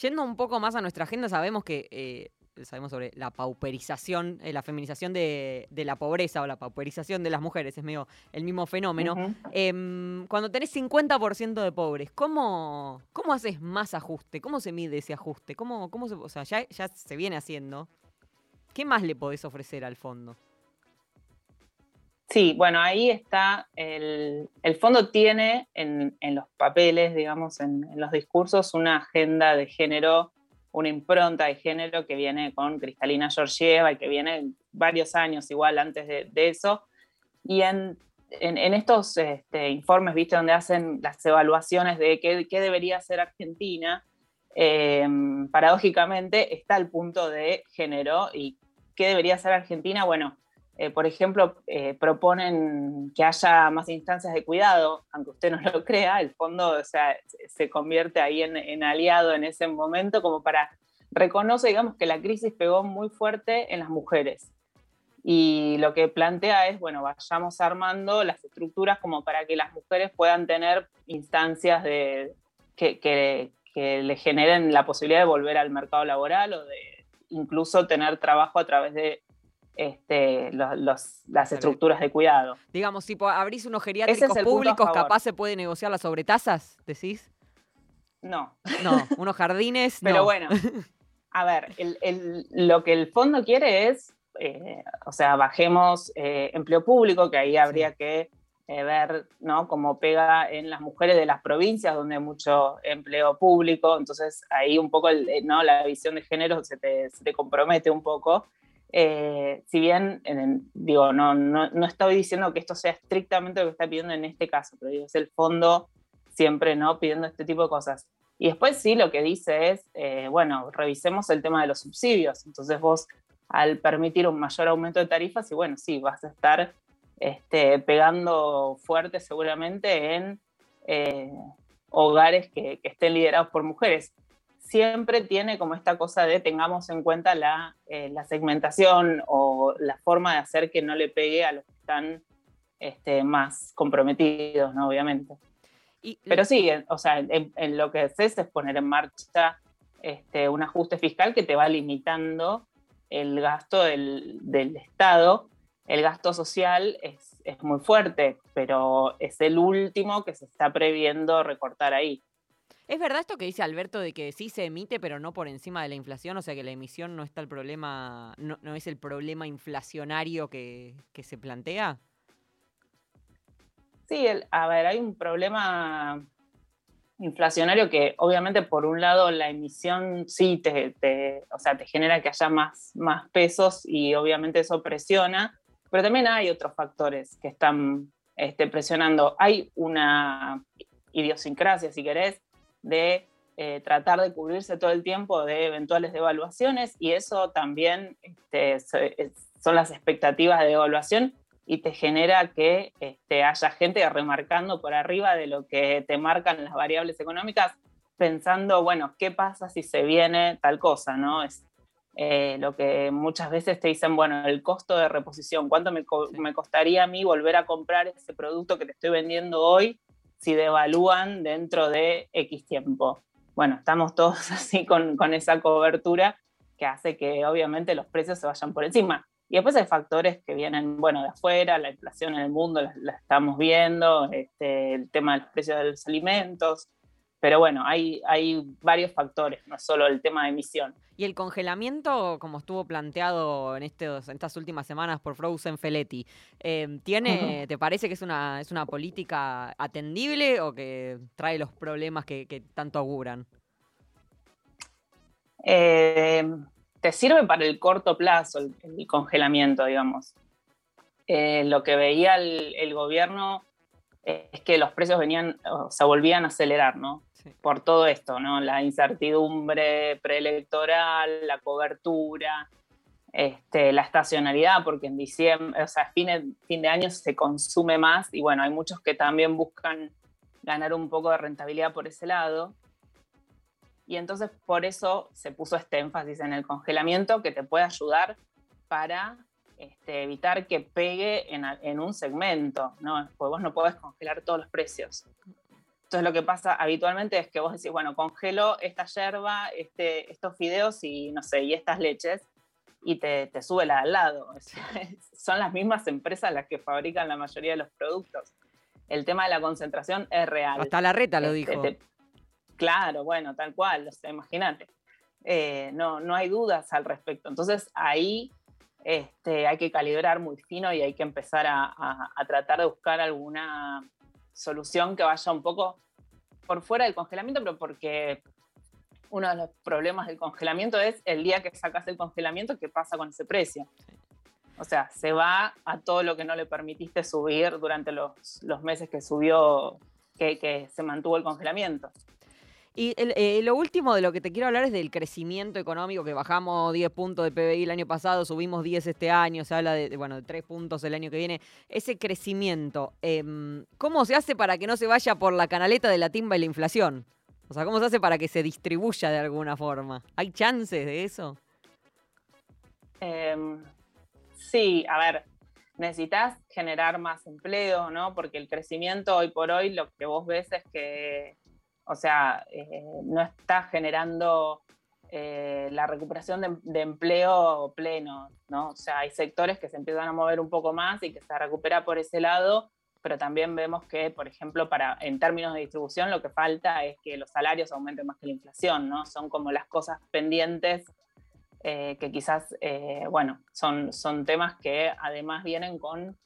[0.00, 2.32] Yendo un poco más a nuestra agenda, sabemos que eh,
[2.64, 7.30] sabemos sobre la pauperización, eh, la feminización de, de la pobreza o la pauperización de
[7.30, 9.12] las mujeres, es medio el mismo fenómeno.
[9.12, 9.34] Ujú.
[9.52, 14.40] Em, cuando tenés 50% de pobres, ¿cómo, ¿cómo haces más ajuste?
[14.40, 15.54] ¿Cómo se mide ese ajuste?
[15.54, 17.86] ¿Cómo, cómo se, o sea, ya, ya se viene haciendo.
[18.72, 20.34] ¿Qué más le podés ofrecer al fondo?
[22.34, 28.10] Sí, bueno, ahí está, el, el fondo tiene en, en los papeles, digamos, en, los
[28.10, 30.32] discursos, una agenda de género,
[30.72, 35.78] una impronta de género que viene con Cristalina Georgieva y que viene varios años igual
[35.78, 36.82] antes de, eso.
[37.44, 37.98] Y en,
[38.30, 44.04] en- estos este, informes, viste, donde hacen las evaluaciones de qué, qué debería hacer Argentina,
[44.56, 45.06] eh,
[45.52, 48.56] paradójicamente está el punto de género y
[48.96, 50.04] qué debería hacer Argentina.
[50.04, 50.36] Bueno,
[50.76, 55.84] eh, por ejemplo, eh, proponen que haya más instancias de cuidado, aunque usted no lo
[55.84, 57.16] crea, el fondo o sea,
[57.48, 60.70] se- convierte ahí en, en aliado en ese momento como para
[61.10, 64.50] reconoce, digamos, que la crisis pegó muy fuerte en las mujeres.
[65.22, 70.10] Y lo que plantea es, bueno, vayamos armando las estructuras como para que las mujeres
[70.14, 72.34] puedan tener instancias de,
[72.76, 77.86] que, que, que le generen la posibilidad de volver al mercado laboral o de incluso
[77.86, 79.22] tener trabajo a través de
[79.76, 82.56] este, los- los- las estructuras de cuidado.
[82.72, 87.30] Digamos, si abrís unos geriátricos es públicos, capaz se puede negociar las sobretasas, decís.
[88.22, 90.24] No, No, unos jardines, pero no.
[90.24, 90.48] bueno,
[91.36, 96.50] A ver, el- el- lo que el fondo quiere es, eh, o sea, bajemos eh,
[96.54, 98.30] empleo público, que ahí habría que
[98.68, 99.66] eh, ver ¿no?
[99.68, 104.78] cómo pega en las mujeres de las provincias donde hay mucho empleo público, entonces ahí
[104.78, 105.62] un poco el- eh, ¿no?
[105.64, 108.46] la visión de género se te, se te compromete un poco.
[108.96, 113.66] Eh, si bien, en- digo, no, no, no estoy diciendo que esto sea estrictamente lo
[113.66, 115.88] que está pidiendo en este caso, pero digo, es el fondo
[116.32, 118.06] siempre no pidiendo este tipo de cosas.
[118.38, 122.46] Y después sí, lo que dice es, eh, bueno, revisemos el tema de los subsidios.
[122.46, 123.08] Entonces vos,
[123.48, 126.72] al permitir un mayor aumento de tarifas, y bueno, sí, vas a estar
[127.18, 130.38] este, pegando fuerte seguramente en
[130.86, 131.32] eh,
[131.90, 134.12] hogares que, que estén liderados por mujeres.
[134.64, 139.98] Siempre tiene como esta cosa de tengamos en cuenta la, eh, la segmentación o la
[139.98, 142.22] forma de hacer que no le pegue a los que están
[142.80, 144.88] este, más comprometidos, ¿no?
[144.88, 145.34] Obviamente.
[146.02, 149.58] Y Pero sí, en- o sea, en, en lo que haces es poner en marcha
[150.02, 152.66] este, un ajuste fiscal que te va limitando
[153.10, 155.48] el gasto del, del Estado.
[155.86, 161.42] El gasto social es, es muy fuerte, pero es el último que se está previendo
[161.42, 162.22] recortar ahí.
[162.86, 165.82] ¿Es verdad esto que dice Alberto de que sí se emite, pero no por encima
[165.82, 166.36] de la inflación?
[166.36, 170.94] O sea, que la emisión no está el problema, no, es el problema inflacionario que,
[171.22, 171.98] se plantea.
[174.06, 176.22] Sí, el- a ver, hay un problema
[177.18, 182.28] inflacionario que obviamente por un lado la emisión sí te, o sea, te genera que
[182.28, 185.58] haya más, más pesos y obviamente eso presiona,
[185.90, 189.36] pero también hay otros factores que están este, presionando.
[189.38, 190.62] Hay una
[191.12, 192.43] idiosincrasia, si querés,
[192.84, 198.80] de eh, tratar de cubrirse todo el tiempo de eventuales devaluaciones y eso también este,
[198.80, 201.34] so- es- son las expectativas de devaluación
[201.66, 206.62] y te genera que este, haya gente remarcando por arriba de lo que te marcan
[206.64, 207.72] las variables económicas,
[208.18, 211.16] pensando, bueno, ¿qué pasa si se viene tal cosa?
[211.16, 211.42] ¿no?
[211.42, 211.64] Es
[212.16, 216.28] eh, lo que muchas veces te dicen, bueno, el costo de reposición, ¿cuánto me, co-
[216.32, 219.98] me costaría a mí volver a comprar ese producto que te estoy vendiendo hoy
[220.38, 223.22] si devalúan dentro de X tiempo?
[223.54, 226.38] Bueno, estamos todos así con, con esa cobertura
[226.76, 229.26] que hace que obviamente los precios se vayan por encima.
[229.48, 233.12] Y después hay factores que vienen, bueno, de afuera, la inflación en el mundo la,
[233.12, 236.88] estamos viendo, este, el tema de los precios de los alimentos,
[237.44, 240.94] pero bueno, hay, hay varios factores, no solo el tema de emisión.
[241.14, 246.26] Y el congelamiento, como estuvo planteado en, estos, en estas últimas semanas por Frozen Feletti,
[246.58, 251.70] eh, ¿tiene, ¿te parece que es una, es una política atendible o que trae los
[251.70, 253.44] problemas que, que tanto auguran?
[255.66, 256.50] Eh,
[257.02, 260.32] te sirve para el corto plazo el, el congelamiento, digamos.
[261.26, 263.62] Eh, lo que veía el, el gobierno
[264.24, 267.22] es que los precios venían, o sea, volvían a acelerar, ¿no?
[267.60, 268.60] Por todo esto, ¿no?
[268.60, 272.70] La incertidumbre preelectoral, la cobertura,
[273.32, 277.98] este, la estacionalidad, porque en diciembre, o sea, fin de, fin de año se consume
[277.98, 280.10] más y bueno, hay muchos que también buscan
[280.62, 282.74] ganar un poco de rentabilidad por ese lado.
[284.06, 288.36] Y entonces por eso se puso este énfasis en el congelamiento que te puede ayudar
[288.88, 289.36] para
[289.78, 293.28] este, evitar que pegue en, en un segmento, ¿no?
[293.36, 295.24] Porque vos no podés congelar todos los precios.
[296.14, 300.56] Entonces lo que pasa habitualmente es que vos decís, bueno, congelo esta yerba, este, estos
[300.56, 302.40] fideos y no sé, y estas leches,
[303.02, 304.48] y te, te sube la al lado.
[304.54, 304.84] O sea,
[305.36, 308.54] son las mismas empresas las que fabrican la mayoría de los productos.
[309.08, 310.80] El tema de la concentración es real.
[310.80, 311.82] Hasta la reta lo Este, dijo.
[311.82, 311.98] te-
[312.76, 314.86] claro, bueno, tal cual, o sea, imagínate.
[315.44, 317.48] Eh, no, no hay dudas al respecto.
[317.48, 318.52] Entonces ahí
[319.04, 322.86] este, hay que calibrar muy fino y hay que empezar a, a- a tratar de
[322.86, 324.08] buscar alguna
[324.54, 325.98] solución que vaya un poco
[326.66, 328.42] por fuera del congelamiento, pero porque
[329.30, 333.18] uno de los problemas del congelamiento es el día que sacas el congelamiento, ¿qué pasa
[333.18, 333.86] con ese precio?
[334.78, 338.82] O sea, se va a todo lo que no le permitiste subir durante los, los
[338.82, 339.98] meses que subió,
[340.38, 342.10] que, que se mantuvo el congelamiento.
[342.96, 346.32] Y eh, lo último de lo que te quiero hablar es del crecimiento económico, que
[346.32, 350.16] bajamos 10 puntos de PBI el año pasado, subimos 10 este año, se habla de,
[350.16, 351.60] bueno, de 3 puntos el año que viene.
[351.88, 356.18] Ese crecimiento, em, ¿cómo se hace para que no se vaya por la canaleta de
[356.18, 357.24] la timba y la inflación?
[357.68, 360.22] O sea, ¿cómo se hace para que se distribuya de alguna forma?
[360.36, 361.56] ¿Hay chances de eso?
[363.20, 363.56] Eh,
[364.54, 365.44] sí, a ver,
[365.96, 368.34] necesitas generar más empleo, ¿no?
[368.34, 371.56] Porque el crecimiento hoy por hoy lo que vos ves es que,
[372.06, 374.82] o sea, eh, no está generando
[375.30, 378.90] eh, la recuperación de, empleo pleno, ¿no?
[378.90, 381.58] O sea, hay sectores que se empiezan a mover un poco más y que se
[381.58, 382.90] recupera por ese lado,
[383.22, 387.16] pero también vemos que, por ejemplo, para, en términos de distribución, lo que falta es
[387.22, 389.24] que los salarios aumenten más que la inflación, ¿no?
[389.24, 391.10] Son como las cosas pendientes
[391.82, 392.74] eh, que quizás,
[393.30, 396.36] bueno, son, son temas que además vienen con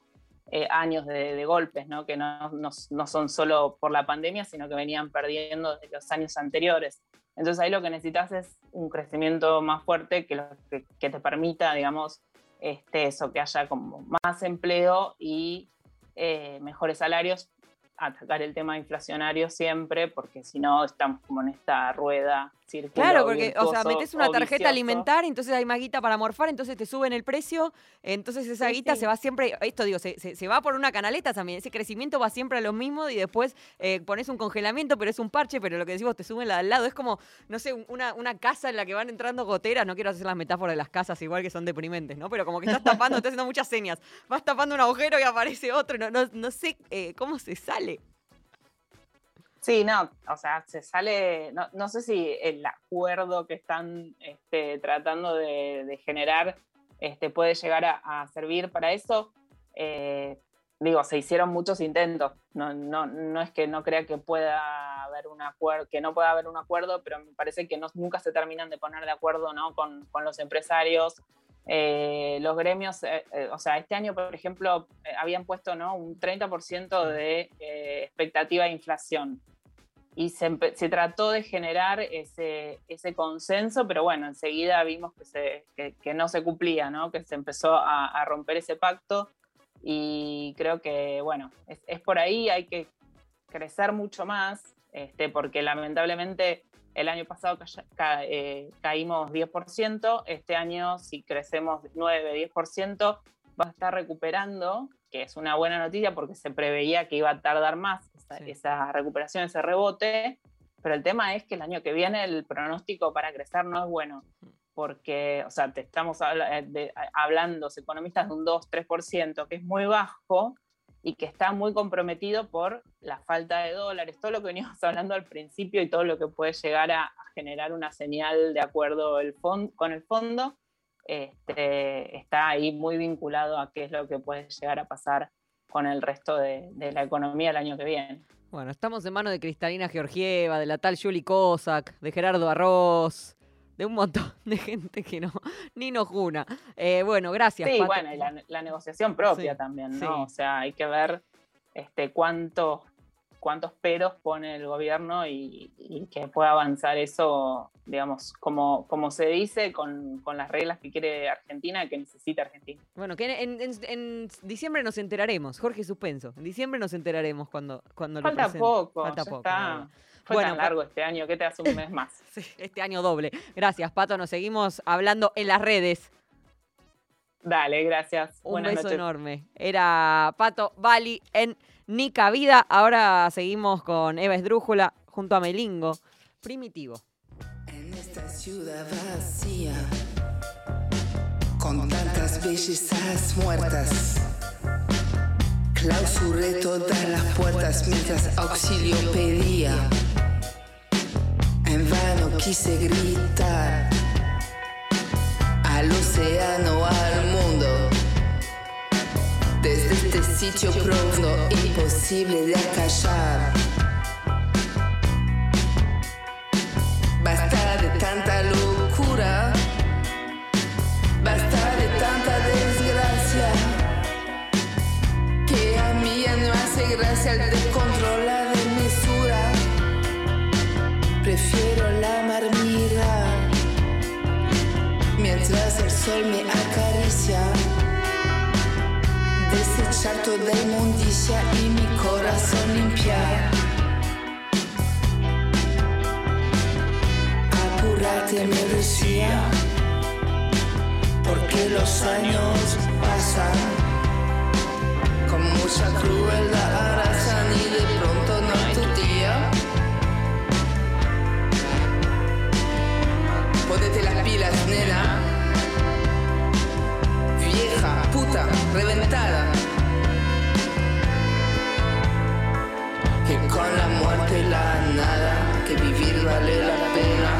[0.51, 2.05] eh, años de, de golpes, ¿no?
[2.05, 6.11] que no, no- no son solo por la pandemia, sino que venían perdiendo desde los
[6.11, 7.01] años anteriores.
[7.35, 11.19] Entonces ahí lo que necesitas es un crecimiento más fuerte que, lo, que, que te
[11.19, 12.21] permita, digamos,
[12.59, 15.69] este, eso, que haya como más empleo y
[16.15, 17.49] eh, mejores salarios,
[17.95, 22.51] atacar el tema inflacionario siempre, porque si no estamos como en esta rueda
[22.93, 26.77] Claro, porque, o sea, metes una tarjeta alimentaria, entonces hay más guita para morfar, entonces
[26.77, 29.01] te suben el precio, entonces esa Sí, guita sí.
[29.01, 32.19] se va siempre, esto digo, se, se- se va por una canaleta también, ese crecimiento
[32.19, 35.59] va siempre a lo mismo y después eh, pones un congelamiento, pero es un parche,
[35.59, 37.85] pero lo que decimos te suben la de al lado, es como, no sé, un-
[37.87, 40.77] una, una casa en la que van entrando goteras, no quiero hacer las metáforas de
[40.77, 42.29] las casas igual que son deprimentes, ¿no?
[42.29, 45.71] Pero como que estás tapando, estás haciendo muchas señas, vas tapando un agujero y aparece
[45.71, 47.99] otro, no, no, no sé eh, cómo se sale.
[49.61, 55.35] Sí, no, o sea, se sale, no, sé si el acuerdo que están este, tratando
[55.35, 56.55] de, generar
[56.99, 59.33] este, puede llegar a, servir para eso.
[59.75, 60.39] Eh,
[60.79, 62.31] digo, se hicieron muchos intentos.
[62.53, 66.31] No, no, no es que no crea que pueda haber un acuerdo, que no pueda
[66.31, 69.75] haber un acuerdo, pero me parece que nunca se terminan de poner de acuerdo ¿no?
[69.75, 71.21] con, con los empresarios.
[71.71, 75.95] Eh, los gremios, eh, eh, o sea, este año, por ejemplo, eh, habían puesto ¿no?
[75.95, 79.39] un 30% de eh, expectativa de inflación
[80.15, 85.65] y se, se trató de generar ese, ese consenso, pero bueno, enseguida vimos que, se,
[85.75, 87.11] que, que no se cumplía, ¿no?
[87.11, 89.29] que se empezó a, a romper ese pacto
[89.83, 92.87] y creo que, bueno, es, es por ahí, hay que
[93.51, 96.63] crecer mucho más, este, porque lamentablemente
[96.95, 103.19] el año pasado calla- ca- eh, caímos 10%, este año si crecemos 9-10%
[103.59, 107.41] va a estar recuperando, que es una buena noticia porque se preveía que iba a
[107.41, 108.51] tardar más esa, Sí.
[108.51, 110.39] esa recuperación, ese rebote,
[110.81, 113.89] pero el tema es que el año que viene el pronóstico para crecer no es
[113.89, 114.23] bueno,
[114.73, 119.55] porque, o sea, te estamos habla- eh, de- hablando, los economistas, de un 2-3%, que
[119.57, 120.55] es muy bajo
[121.01, 125.13] y que está muy comprometido por la falta de dólares, todo lo que veníamos hablando
[125.13, 129.33] al principio y todo lo que puede llegar a, generar una señal de acuerdo el
[129.35, 130.57] con el fondo,
[131.05, 135.31] este, está ahí muy vinculado a qué es lo que puede llegar a pasar
[135.69, 138.21] con el resto de, de la economía el año que viene.
[138.51, 143.37] Bueno, estamos en manos de Cristalina Georgieva, de la tal Julie Kosak, de Gerardo Arroz,
[143.79, 145.31] de un montón de gente que no,
[145.75, 146.45] ni nos juna.
[146.75, 147.69] Eh, bueno, gracias.
[147.69, 147.87] Sí, Pato.
[147.87, 150.01] bueno, y la, la negociación propia Sí, también, sí.
[150.03, 150.23] ¿no?
[150.23, 151.21] O sea, hay que ver
[151.73, 152.81] este, cuántos,
[153.39, 159.27] cuántos peros pone el gobierno y, y que pueda avanzar eso, digamos, como, como se
[159.27, 162.81] dice, con, con las reglas que quiere Argentina, que necesita Argentina.
[162.95, 165.57] Bueno, que en, en- en diciembre nos enteraremos.
[165.57, 166.33] Jorge Suspenso.
[166.35, 168.59] En diciembre nos enteraremos cuando, cuando lo Falta presente.
[168.59, 169.37] poco, Falta ya poco.
[169.37, 169.87] está.
[170.23, 172.11] Fue Bueno, tan largo este año, ¿qué te hace un mes más?
[172.31, 173.31] Sí, este año doble.
[173.55, 174.17] Gracias, Pato.
[174.17, 176.11] Nos seguimos hablando en las redes.
[177.41, 178.39] Dale, gracias.
[178.43, 178.95] Un Buenas beso noches.
[178.95, 179.45] enorme.
[179.55, 182.59] Era Pato Bali en Nica Vida.
[182.69, 185.97] Ahora seguimos con Eva Esdrújula junto a Melingo.
[186.41, 186.95] Primitivo.
[187.67, 189.73] En esta ciudad vacía,
[191.59, 194.21] con tantas bellezas muertas,
[195.81, 199.75] clausuré todas las puertas mientras auxilio pedía.
[201.65, 203.89] En vano quise gritar
[205.63, 207.89] al océano, al mundo.
[209.61, 213.53] Desde este sitio profundo, imposible de acallar.
[217.23, 218.58] Basta de tanta locura,
[227.31, 229.51] el descontrol, la desmesura.
[231.23, 233.49] Prefiero la mar mirar,
[235.17, 237.41] mientras el sol me acaricia.
[239.51, 243.49] Desechar toda inmundicia y mi corazón limpiar.
[247.79, 249.41] apurarte me decía,
[251.23, 253.57] porque los años pasan,
[255.29, 257.08] con mucha crueldad
[263.89, 265.19] Ponete las pilas, nena.
[267.39, 269.51] Vieja, puta, reventada.
[273.27, 277.31] Que con la muerte la nada, que vivir vale la pena.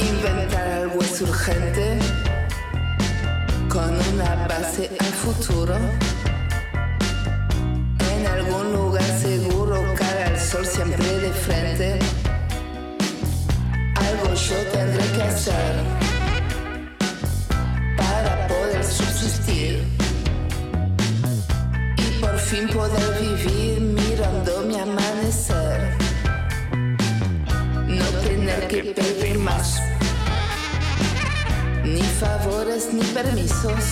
[0.00, 1.98] Inventar algo es urgente,
[3.70, 5.76] con una base al futuro.
[32.18, 33.84] Favores ni permisos.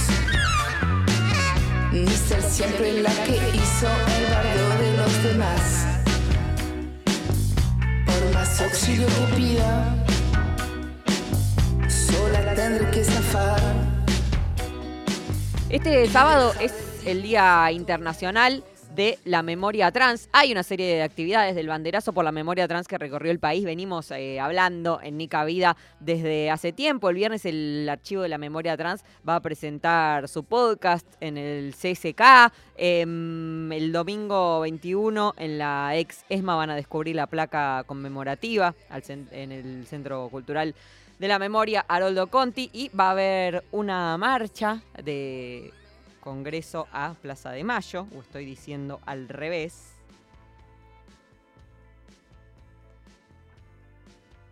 [1.92, 5.86] Ni ser siempre la que hizo el barrio de los demás.
[8.06, 10.04] Por más auxilio que pida,
[11.88, 13.60] sola tendré que zafar.
[15.68, 16.72] Este sábado es
[17.04, 20.28] el Día Internacional de la Memoria Trans.
[20.32, 23.64] Hay una serie de actividades del banderazo por la memoria trans que recorrió el país.
[23.64, 27.10] Venimos eh, hablando en Nica Vida desde hace tiempo.
[27.10, 31.74] El viernes el Archivo de la Memoria Trans va a presentar su podcast en el
[31.74, 32.52] CSK.
[32.76, 38.74] Em, el domingo 21 en la ex ESMA van a descubrir la placa conmemorativa
[39.32, 40.74] en el Centro Cultural
[41.18, 45.72] de la Memoria Haroldo Conti y va a haber una marcha de
[46.24, 49.90] Congreso a Plaza de Mayo, o estoy diciendo al revés.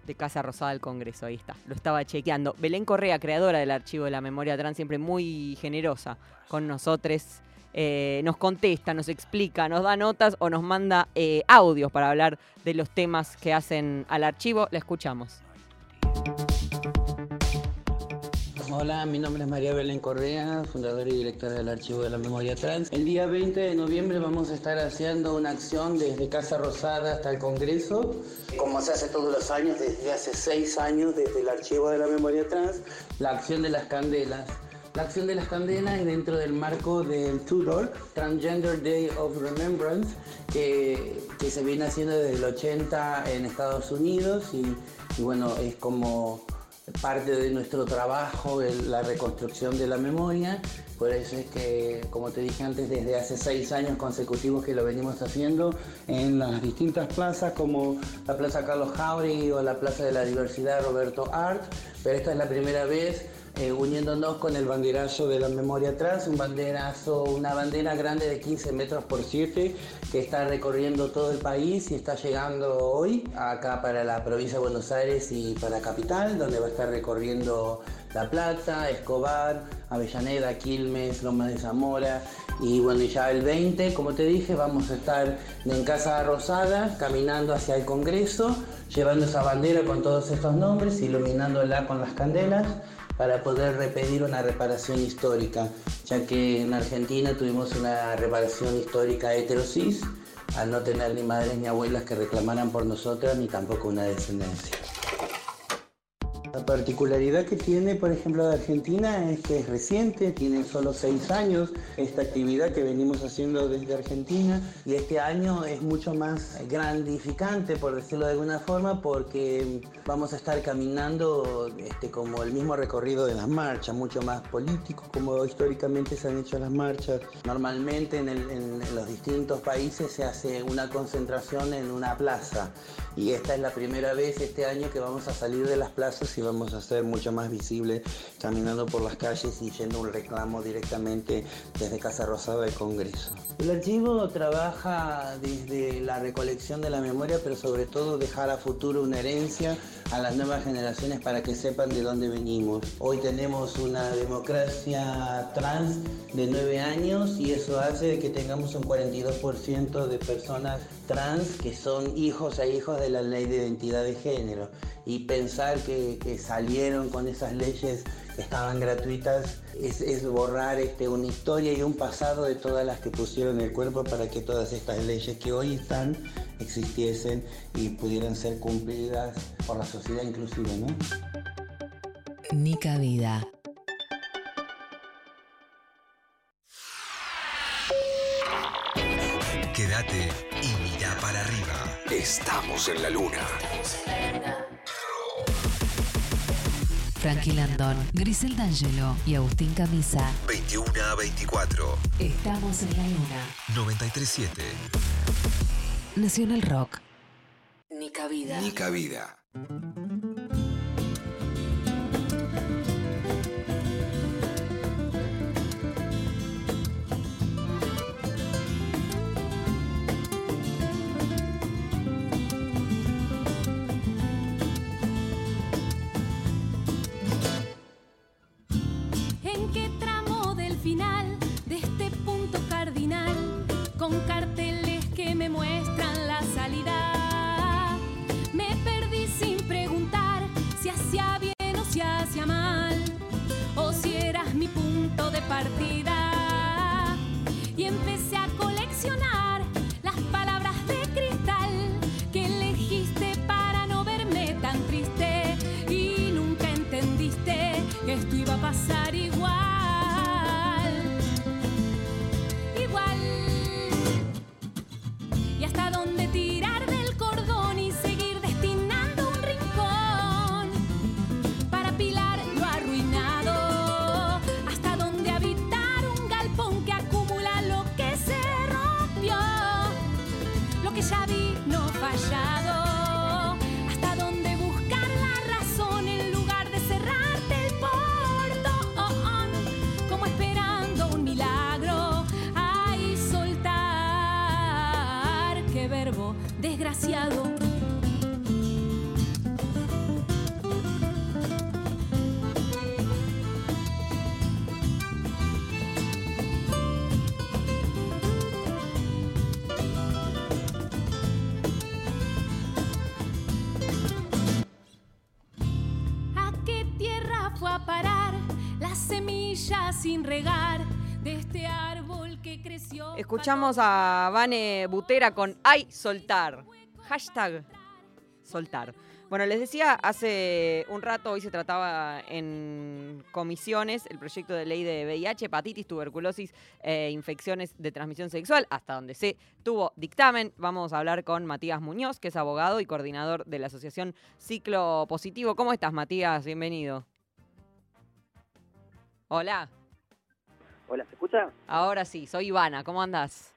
[0.06, 2.54] De Casa Rosada del Congreso, ahí está, lo estaba chequeando.
[2.58, 7.40] Belén Correa, creadora del Archivo de la Memoria Trans, siempre muy generosa con nosotros.
[7.72, 12.38] eh, nos contesta, nos explica, nos da notas o nos manda eh, audios para hablar
[12.66, 14.68] de los temas que hacen al archivo.
[14.70, 15.40] La escuchamos.
[18.74, 22.56] Hola, mi nombre es María Belén Correa, fundadora y directora del Archivo de la Memoria
[22.56, 22.90] Trans.
[22.90, 27.28] El día 20 de noviembre vamos a estar haciendo una acción desde Casa Rosada hasta
[27.28, 28.16] el Congreso,
[28.56, 32.06] como se hace todos los años, desde hace seis años, desde el Archivo de la
[32.06, 32.80] Memoria Trans,
[33.18, 34.48] la acción de las candelas.
[34.94, 40.16] La acción de las candelas es dentro del marco del Tudor Transgender Day of Remembrance,
[40.50, 44.74] que, que se viene haciendo desde el 80 en Estados Unidos y,
[45.18, 46.40] y bueno, es como
[47.00, 50.60] parte de nuestro trabajo, el- la reconstrucción de la memoria.
[51.02, 54.84] Por eso es que, como te dije antes, desde hace seis años consecutivos que lo
[54.84, 55.74] venimos haciendo
[56.06, 60.80] en las distintas plazas como la Plaza Carlos Jauregui o la Plaza de la Diversidad
[60.84, 61.64] Roberto Art.
[62.04, 66.26] Pero esta es la primera vez eh, uniéndonos con el banderazo de la memoria trans,
[66.26, 69.76] un banderazo, una bandera grande de 15 metros por 7
[70.10, 74.62] que está recorriendo todo el país y está llegando hoy acá para la provincia de
[74.62, 77.82] Buenos Aires y para Capital, donde va a estar recorriendo
[78.14, 82.22] La Plata, Escobar, Avellaneda, Quilmes, Lomas de Zamora
[82.60, 87.54] y bueno, ya el 20, como te dije, vamos a estar en Casa Rosada, caminando
[87.54, 88.54] hacia el Congreso,
[88.94, 92.66] llevando esa bandera con todos estos nombres, iluminándola con las candelas
[93.16, 95.68] para poder repetir una reparación histórica,
[96.04, 100.02] ya que en Argentina tuvimos una reparación histórica heterosis,
[100.56, 104.76] al no tener ni madres ni abuelas que reclamaran por nosotras, ni tampoco una descendencia.
[106.52, 111.30] La particularidad que tiene, por ejemplo, de Argentina es que es reciente, tiene solo seis
[111.30, 117.76] años esta actividad que venimos haciendo desde Argentina y este año es mucho más grandificante,
[117.76, 123.24] por decirlo de alguna forma, porque vamos a estar caminando este, como el mismo recorrido
[123.24, 127.22] de las marchas, mucho más político, como históricamente se han hecho las marchas.
[127.46, 132.70] Normalmente en, los distintos países se hace una concentración en una plaza
[133.16, 136.36] y esta es la primera vez este año que vamos a salir de las plazas
[136.38, 138.02] y vamos a ser mucho más visibles
[138.40, 141.44] caminando por las calles y yendo un reclamo directamente
[141.78, 143.34] desde Casa Rosada del Congreso.
[143.58, 149.02] El archivo trabaja desde la recolección de la memoria, pero sobre todo dejar a futuro
[149.02, 149.76] una herencia
[150.10, 152.82] a las nuevas generaciones para que sepan de dónde venimos.
[152.98, 155.98] Hoy tenemos una democracia trans
[156.32, 162.16] de nueve años y eso hace que tengamos un 42% de personas trans que son
[162.16, 164.70] hijos e hijos de la ley de identidad de género.
[165.04, 171.08] Y pensar que, que salieron con esas leyes que estaban gratuitas es, es borrar este,
[171.08, 174.72] una historia y un pasado de todas las que pusieron el cuerpo para que todas
[174.72, 176.16] estas leyes que hoy están
[176.60, 179.34] existiesen y pudieran ser cumplidas
[179.66, 180.86] por la sociedad inclusive, ¿no?
[182.52, 183.46] Nica Vida.
[189.74, 190.28] Quédate
[190.62, 190.81] y.
[192.22, 193.44] Estamos en la luna.
[197.20, 200.30] Frankie Landón, Grisel D'Angelo y Agustín Camisa.
[200.46, 201.98] 21 a 24.
[202.20, 203.44] Estamos en la luna.
[203.74, 204.62] 937.
[206.14, 207.00] Nacional Rock.
[207.90, 208.60] Nica Vida.
[208.60, 209.38] Nica Vida.
[245.52, 246.21] partida.
[323.32, 326.66] Escuchamos a Vane Butera con Ay Soltar.
[327.08, 327.64] Hashtag
[328.42, 328.94] soltar.
[329.30, 334.84] Bueno, les decía, hace un rato, hoy se trataba en comisiones el proyecto de ley
[334.84, 336.52] de VIH, hepatitis, tuberculosis
[336.82, 340.52] e infecciones de transmisión sexual, hasta donde se tuvo dictamen.
[340.58, 345.06] Vamos a hablar con Matías Muñoz, que es abogado y coordinador de la Asociación Ciclo
[345.08, 345.56] Positivo.
[345.56, 346.44] ¿Cómo estás, Matías?
[346.44, 347.06] Bienvenido.
[349.28, 349.70] Hola.
[350.92, 351.48] Hola, ¿se escucha?
[351.68, 352.84] Ahora sí, soy Ivana.
[352.84, 353.54] ¿Cómo andás?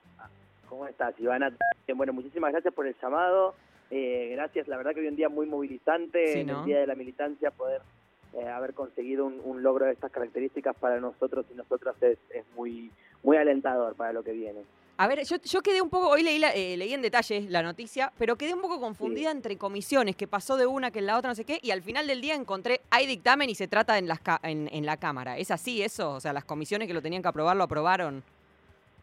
[0.70, 1.52] ¿Cómo estás, Ivana?
[1.94, 3.56] Bueno, muchísimas gracias por el llamado.
[3.92, 6.60] Eh, gracias, la verdad que hoy un día muy movilizante, Sí, en ¿no?
[6.62, 7.82] el Día de la Militancia, poder
[8.36, 12.46] eh, haber conseguido un, un logro de estas características para nosotros y nosotras es, es
[12.56, 12.90] muy,
[13.22, 14.62] muy alentador para lo que viene.
[14.98, 17.62] A ver, yo, yo quedé un poco, hoy leí, la- eh, leí en detalle la
[17.62, 21.18] noticia, pero quedé un poco confundida entre comisiones, que pasó de una que en la
[21.18, 23.98] otra, no sé qué, y al final del día encontré, hay dictamen y se trata
[23.98, 25.38] en, las en, en la Cámara.
[25.38, 26.12] ¿Es así eso?
[26.14, 28.24] O sea, las comisiones que lo tenían que aprobar, lo aprobaron.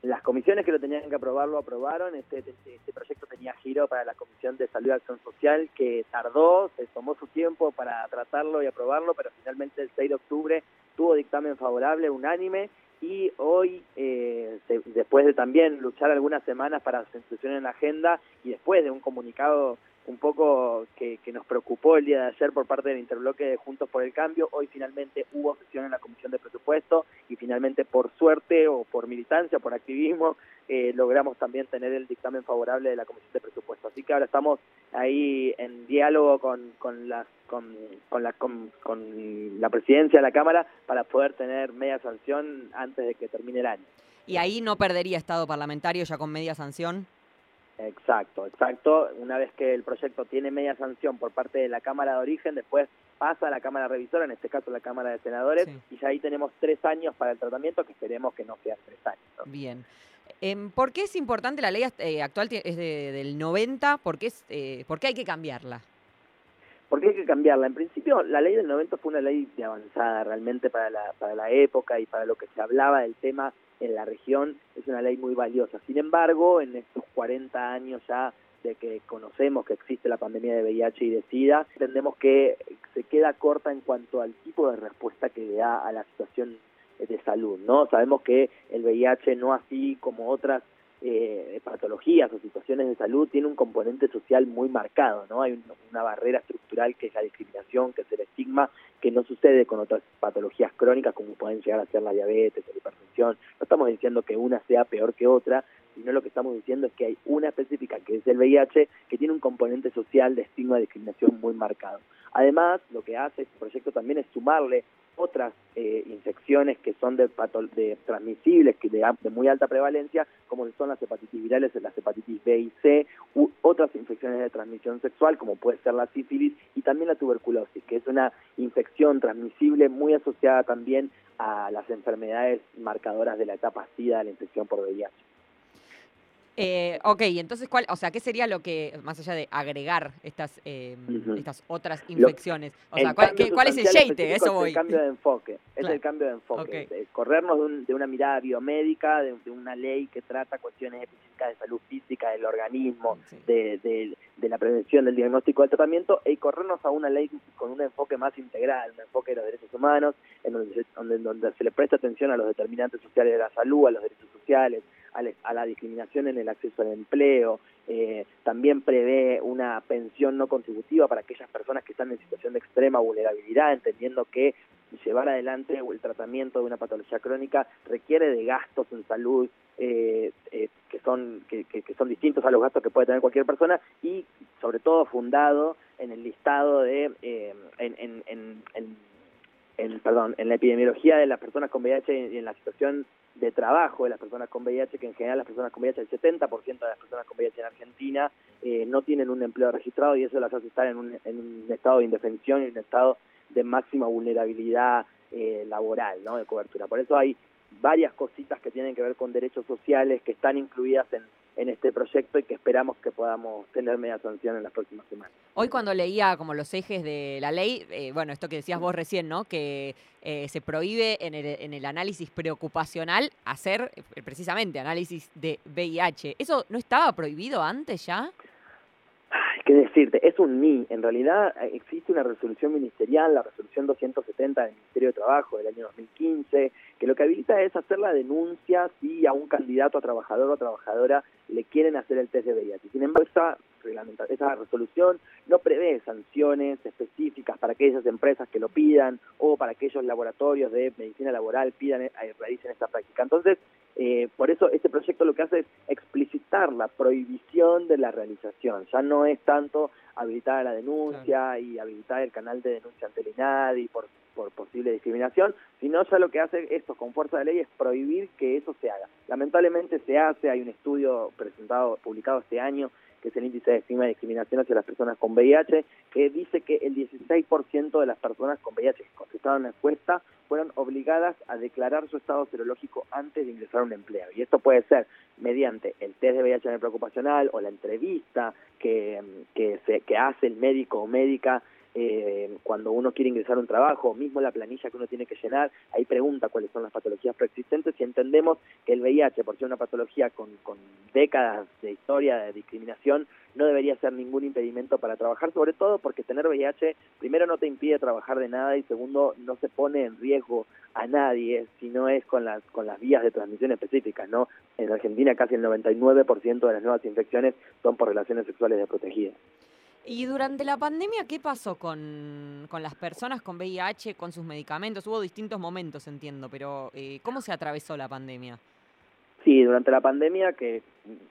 [0.01, 2.14] Las comisiones que lo tenían que aprobar lo aprobaron.
[2.16, 6.07] Este, este, este proyecto tenía giro para la Comisión de Salud y Acción Social, que
[6.11, 10.64] tardó, se tomó su tiempo para tratarlo y aprobarlo, pero finalmente el 6 de octubre
[10.97, 12.70] tuvo dictamen favorable, unánime,
[13.03, 14.59] y hoy, eh,
[14.94, 19.00] después de también luchar algunas semanas para su en la agenda, y después de un
[19.00, 19.76] comunicado
[20.07, 23.57] un poco que, que nos preocupó el día de ayer por parte del interbloque de
[23.57, 27.84] Juntos por el Cambio, hoy finalmente hubo sesión en la Comisión de Presupuesto y finalmente
[27.84, 30.36] por suerte o por militancia, por activismo,
[30.68, 33.88] eh, logramos también tener el dictamen favorable de la Comisión de Presupuesto.
[33.88, 34.59] Así que ahora estamos
[34.92, 41.34] ahí en diálogo con, con, la, con, con la presidencia de la Cámara para poder
[41.34, 43.84] tener media sanción antes de que termine el año.
[44.26, 47.07] Y ahí no perdería estado parlamentario ya con media sanción.
[47.79, 49.09] Exacto, exacto.
[49.18, 52.55] Una vez que el proyecto tiene media sanción por parte de la Cámara de Origen,
[52.55, 56.09] después pasa a la Cámara Revisora, en este caso la Cámara de Senadores, y ya
[56.09, 59.20] ahí tenemos tres años para el tratamiento, que esperemos que no sean tres años.
[59.39, 59.45] ¿no?
[59.47, 59.85] Bien.
[60.41, 62.49] Em, ¿Por qué es importante la ley eh, actual?
[62.53, 63.99] Es de- del 90.
[63.99, 65.81] ¿Por qué, es, eh, ¿Por qué hay que cambiarla?
[66.89, 67.66] ¿Por qué hay que cambiarla?
[67.68, 71.35] En principio, la ley del 90 fue una ley de avanzada realmente para la, para
[71.35, 73.53] la época y para lo que se hablaba del tema
[73.83, 74.57] en la región.
[74.76, 75.78] Es una ley muy valiosa.
[75.87, 80.62] Sin embargo, en estos 40 años ya de que conocemos que existe la pandemia de
[80.62, 82.57] VIH y de SIDA, entendemos que
[82.95, 86.57] se queda corta en cuanto al tipo de respuesta que le da a la situación
[86.99, 87.87] de salud, ¿no?
[87.87, 90.62] Sabemos que el VIH no así como otras
[91.05, 95.42] eh, patologías o situaciones de salud tiene un componente social muy marcado, ¿no?
[95.42, 99.24] Hay un- una barrera estructural que es la discriminación, que es el estigma, que no
[99.24, 103.36] sucede con otras patologías crónicas como pueden llegar a ser la diabetes, la hipertensión.
[103.59, 105.64] No estamos diciendo que una sea peor que otra,
[105.96, 109.18] sino lo que estamos diciendo es que hay una específica que es el VIH que
[109.18, 111.98] tiene un componente social de estigma y discriminación muy marcado.
[112.32, 114.84] Además, lo que hace este proyecto también es sumarle
[115.17, 117.31] otras eh, infecciones que son de,
[117.75, 122.59] de transmisibles, que de muy alta prevalencia, como son las hepatitis virales, las hepatitis B
[122.59, 127.09] y C, u otras infecciones de transmisión sexual, como puede ser la sífilis, y también
[127.09, 133.47] la tuberculosis, que es una infección transmisible muy asociada también a las enfermedades marcadoras de
[133.47, 135.32] la etapa SIDA, de la infección por VIH.
[136.57, 140.61] Eh, ok, entonces, ¿cuál, o sea, ¿qué sería lo que, más allá de agregar estas,
[140.66, 140.96] eh,
[141.36, 142.72] estas otras infecciones?
[142.90, 144.34] O sea, ¿cuál, qué- cuál es el yeite?
[144.34, 144.68] Eso es voy.
[144.68, 145.94] el cambio de enfoque, es Claro.
[145.94, 149.74] el cambio de enfoque, es corrernos de, un- de una mirada biomédica, de, de una
[149.74, 155.05] ley que trata cuestiones específicas de salud física del organismo, de, de- de la prevención,
[155.07, 159.00] del diagnóstico, del tratamiento, y corrernos a una ley con un enfoque más integral, un
[159.00, 162.46] enfoque de los derechos humanos, en donde donde, donde se le presta atención a los
[162.48, 164.82] determinantes sociales de la salud, a los derechos sociales,
[165.15, 171.09] a, la- discriminación en el acceso al empleo, eh, también prevé una pensión no contributiva
[171.09, 174.55] para aquellas personas que están en situación de extrema vulnerabilidad, entendiendo que
[175.05, 179.49] llevar adelante el tratamiento de una patología crónica requiere de gastos en salud
[179.79, 183.47] eh, eh, que son que- que son distintos a los gastos que puede tener cualquier
[183.47, 184.27] persona y
[184.61, 188.97] sobre todo fundado en el listado de eh, en, en- en- en-
[189.83, 193.05] en, perdón, en la epidemiología de las personas con VIH y en la situación
[193.35, 196.11] de trabajo de las personas con VIH, que en general las personas con VIH, el
[196.11, 198.30] 70% de las personas con VIH en Argentina
[198.62, 201.66] eh, no tienen un empleo registrado y eso las hace estar en un, en un
[201.68, 203.18] estado de indefensión y un estado
[203.51, 206.37] de máxima vulnerabilidad eh, laboral, ¿no?
[206.37, 206.87] De cobertura.
[206.87, 207.37] Por eso hay
[207.80, 211.22] varias cositas que tienen que ver con derechos sociales que están incluidas en,
[211.57, 215.32] en este proyecto y que esperamos que podamos tener media sanción en las próximas semanas.
[215.55, 218.94] Hoy cuando leía como los ejes de la ley, eh, bueno, esto que decías vos
[218.94, 219.44] recién, ¿no?
[219.44, 225.59] Que eh, se prohíbe en el, en el análisis preocupacional hacer eh, precisamente análisis de
[225.66, 226.36] VIH.
[226.38, 228.30] ¿Eso no estaba prohibido antes ya?
[229.64, 230.87] Que decirte, es un ni.
[230.91, 235.68] En realidad eh, existe una resolución ministerial, la resolución 270 del Ministerio de Trabajo del
[235.68, 240.01] año 2015, que lo que habilita es hacer la denuncia si a un candidato a
[240.01, 242.89] trabajador o trabajadora le quieren hacer el test de VIH.
[242.91, 243.57] Sin embargo, esa,
[244.28, 250.05] esa resolución no prevé sanciones específicas para aquellas empresas que lo pidan o para aquellos
[250.05, 253.22] laboratorios de medicina laboral pidan, eh, realicen esta práctica.
[253.22, 253.59] Entonces,
[253.97, 258.87] eh, por eso este proyecto lo que hace es explicitar la prohibición de la realización.
[258.93, 263.28] Ya no es tanto habilitar la denuncia y habilitar el canal de denuncia ante el
[263.28, 267.59] INADI por, por posible discriminación, sino ya lo que hace esto con fuerza de ley
[267.61, 269.09] es prohibir que eso se haga.
[269.28, 272.91] Lamentablemente se hace, hay un estudio presentado, publicado este año,
[273.23, 276.61] que es el índice de estigma y discriminación hacia las personas con VIH, que dice
[276.61, 281.57] que el 16% de las personas con VIH que contestaron la encuesta fueron obligadas a
[281.57, 284.27] declarar su estado serológico antes de ingresar a un empleo.
[284.35, 285.07] Y esto puede ser
[285.39, 289.23] mediante el test de VIH en el preocupacional o la entrevista que,
[289.55, 291.62] que, se, que hace el médico o médica
[291.95, 295.36] eh, cuando uno quiere ingresar a un trabajo, mismo la planilla que uno tiene que
[295.43, 299.66] llenar, ahí pregunta cuáles son las patologías preexistentes y entendemos que el VIH, por ser
[299.66, 300.78] una patología con, con
[301.12, 306.22] décadas de historia de discriminación, no debería ser ningún impedimento para trabajar, sobre todo porque
[306.22, 310.18] tener VIH, primero no te impide trabajar de nada y segundo no se pone en
[310.18, 314.49] riesgo a nadie si no es con las, con las vías de transmisión específicas, ¿no?
[314.78, 319.34] En Argentina casi el 99% de las nuevas infecciones son por relaciones sexuales desprotegidas.
[320.05, 325.07] Y durante la pandemia, ¿qué pasó con, con las personas con VIH, con sus medicamentos?
[325.07, 328.59] Hubo distintos momentos, entiendo, pero eh, ¿cómo se atravesó la pandemia?
[329.44, 330.82] Sí, durante la pandemia, que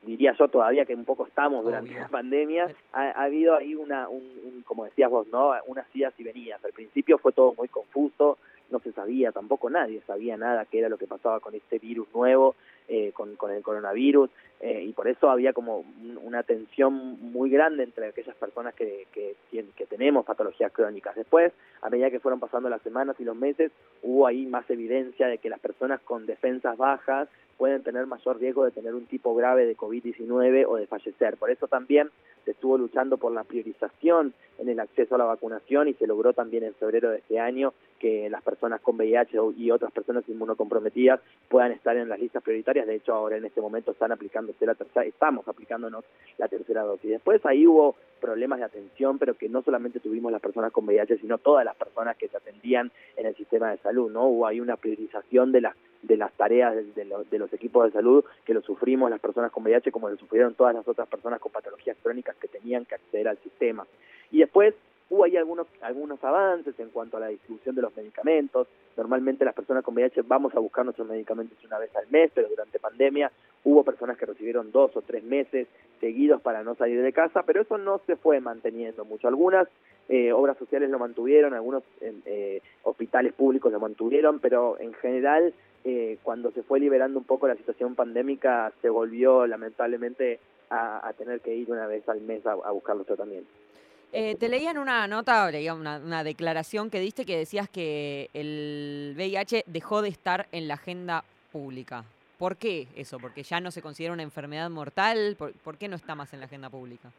[0.03, 4.07] diría yo todavía que un poco estamos durante la pandemia, ha, ha habido ahí una,
[4.07, 5.51] un, un, como decías vos, ¿no?
[5.67, 6.63] Unas idas y venidas.
[6.63, 8.37] Al principio fue todo muy confuso,
[8.69, 12.07] no se sabía, tampoco nadie sabía nada qué era lo que pasaba con este virus
[12.13, 12.55] nuevo,
[12.87, 14.29] eh, con, con el coronavirus,
[14.61, 16.93] eh, y por eso había como un- una tensión
[17.31, 19.35] muy grande entre aquellas personas que, que,
[19.75, 21.15] que tenemos patologías crónicas.
[21.15, 21.51] Después,
[21.81, 23.71] a medida que fueron pasando las semanas y los meses,
[24.03, 28.63] hubo ahí más evidencia de que las personas con defensas bajas pueden tener mayor riesgo
[28.65, 31.37] de tener un tipo grave de COVID-19 o de fallecer.
[31.37, 32.09] Por eso también
[32.43, 36.33] se estuvo luchando por la priorización en el acceso a la vacunación y se logró
[36.33, 41.19] también en febrero de este año que las personas con VIH y otras personas inmunocomprometidas
[41.49, 42.87] puedan estar en las listas prioritarias.
[42.87, 44.11] De hecho, ahora en este momento están
[44.59, 46.05] la tercera, estamos aplicándonos
[46.37, 47.11] la tercera dosis.
[47.11, 51.17] Después ahí hubo problemas de atención, pero que no solamente tuvimos las personas con VIH,
[51.17, 54.27] sino todas las personas que se atendían en el sistema de salud, ¿no?
[54.27, 57.85] Hubo ahí una priorización de las de las tareas de, de los, de los equipos
[57.85, 61.07] de salud que lo sufrimos las personas con VIH como lo sufrieron todas las otras
[61.07, 63.85] personas con patologías crónicas que tenían que acceder al sistema.
[64.31, 64.73] Y después
[65.11, 68.67] hubo ahí algunos algunos avances en cuanto a la distribución de los medicamentos.
[68.95, 72.47] Normalmente las personas con VIH vamos a buscar nuestros medicamentos una vez al mes, pero
[72.47, 73.29] durante pandemia
[73.65, 75.67] hubo personas que recibieron dos o tres meses
[75.99, 79.27] seguidos para no salir de casa, pero eso no se fue manteniendo mucho.
[79.27, 79.67] Algunas
[80.07, 85.53] eh, obras sociales lo mantuvieron, algunos eh, hospitales públicos lo mantuvieron, pero en general
[85.83, 90.39] eh, cuando se fue liberando un poco la situación pandémica se volvió lamentablemente
[90.69, 93.53] a, tener que ir una vez al mes a buscar los tratamientos.
[94.13, 97.69] Eh, te leía en una nota, o leía una, una declaración que diste que decías
[97.69, 102.03] que el VIH dejó de estar en la agenda pública.
[102.37, 103.19] ¿Por qué eso?
[103.19, 105.35] ¿Porque ya no se considera una enfermedad mortal?
[105.37, 107.09] ¿Por, por qué no está más en la agenda pública?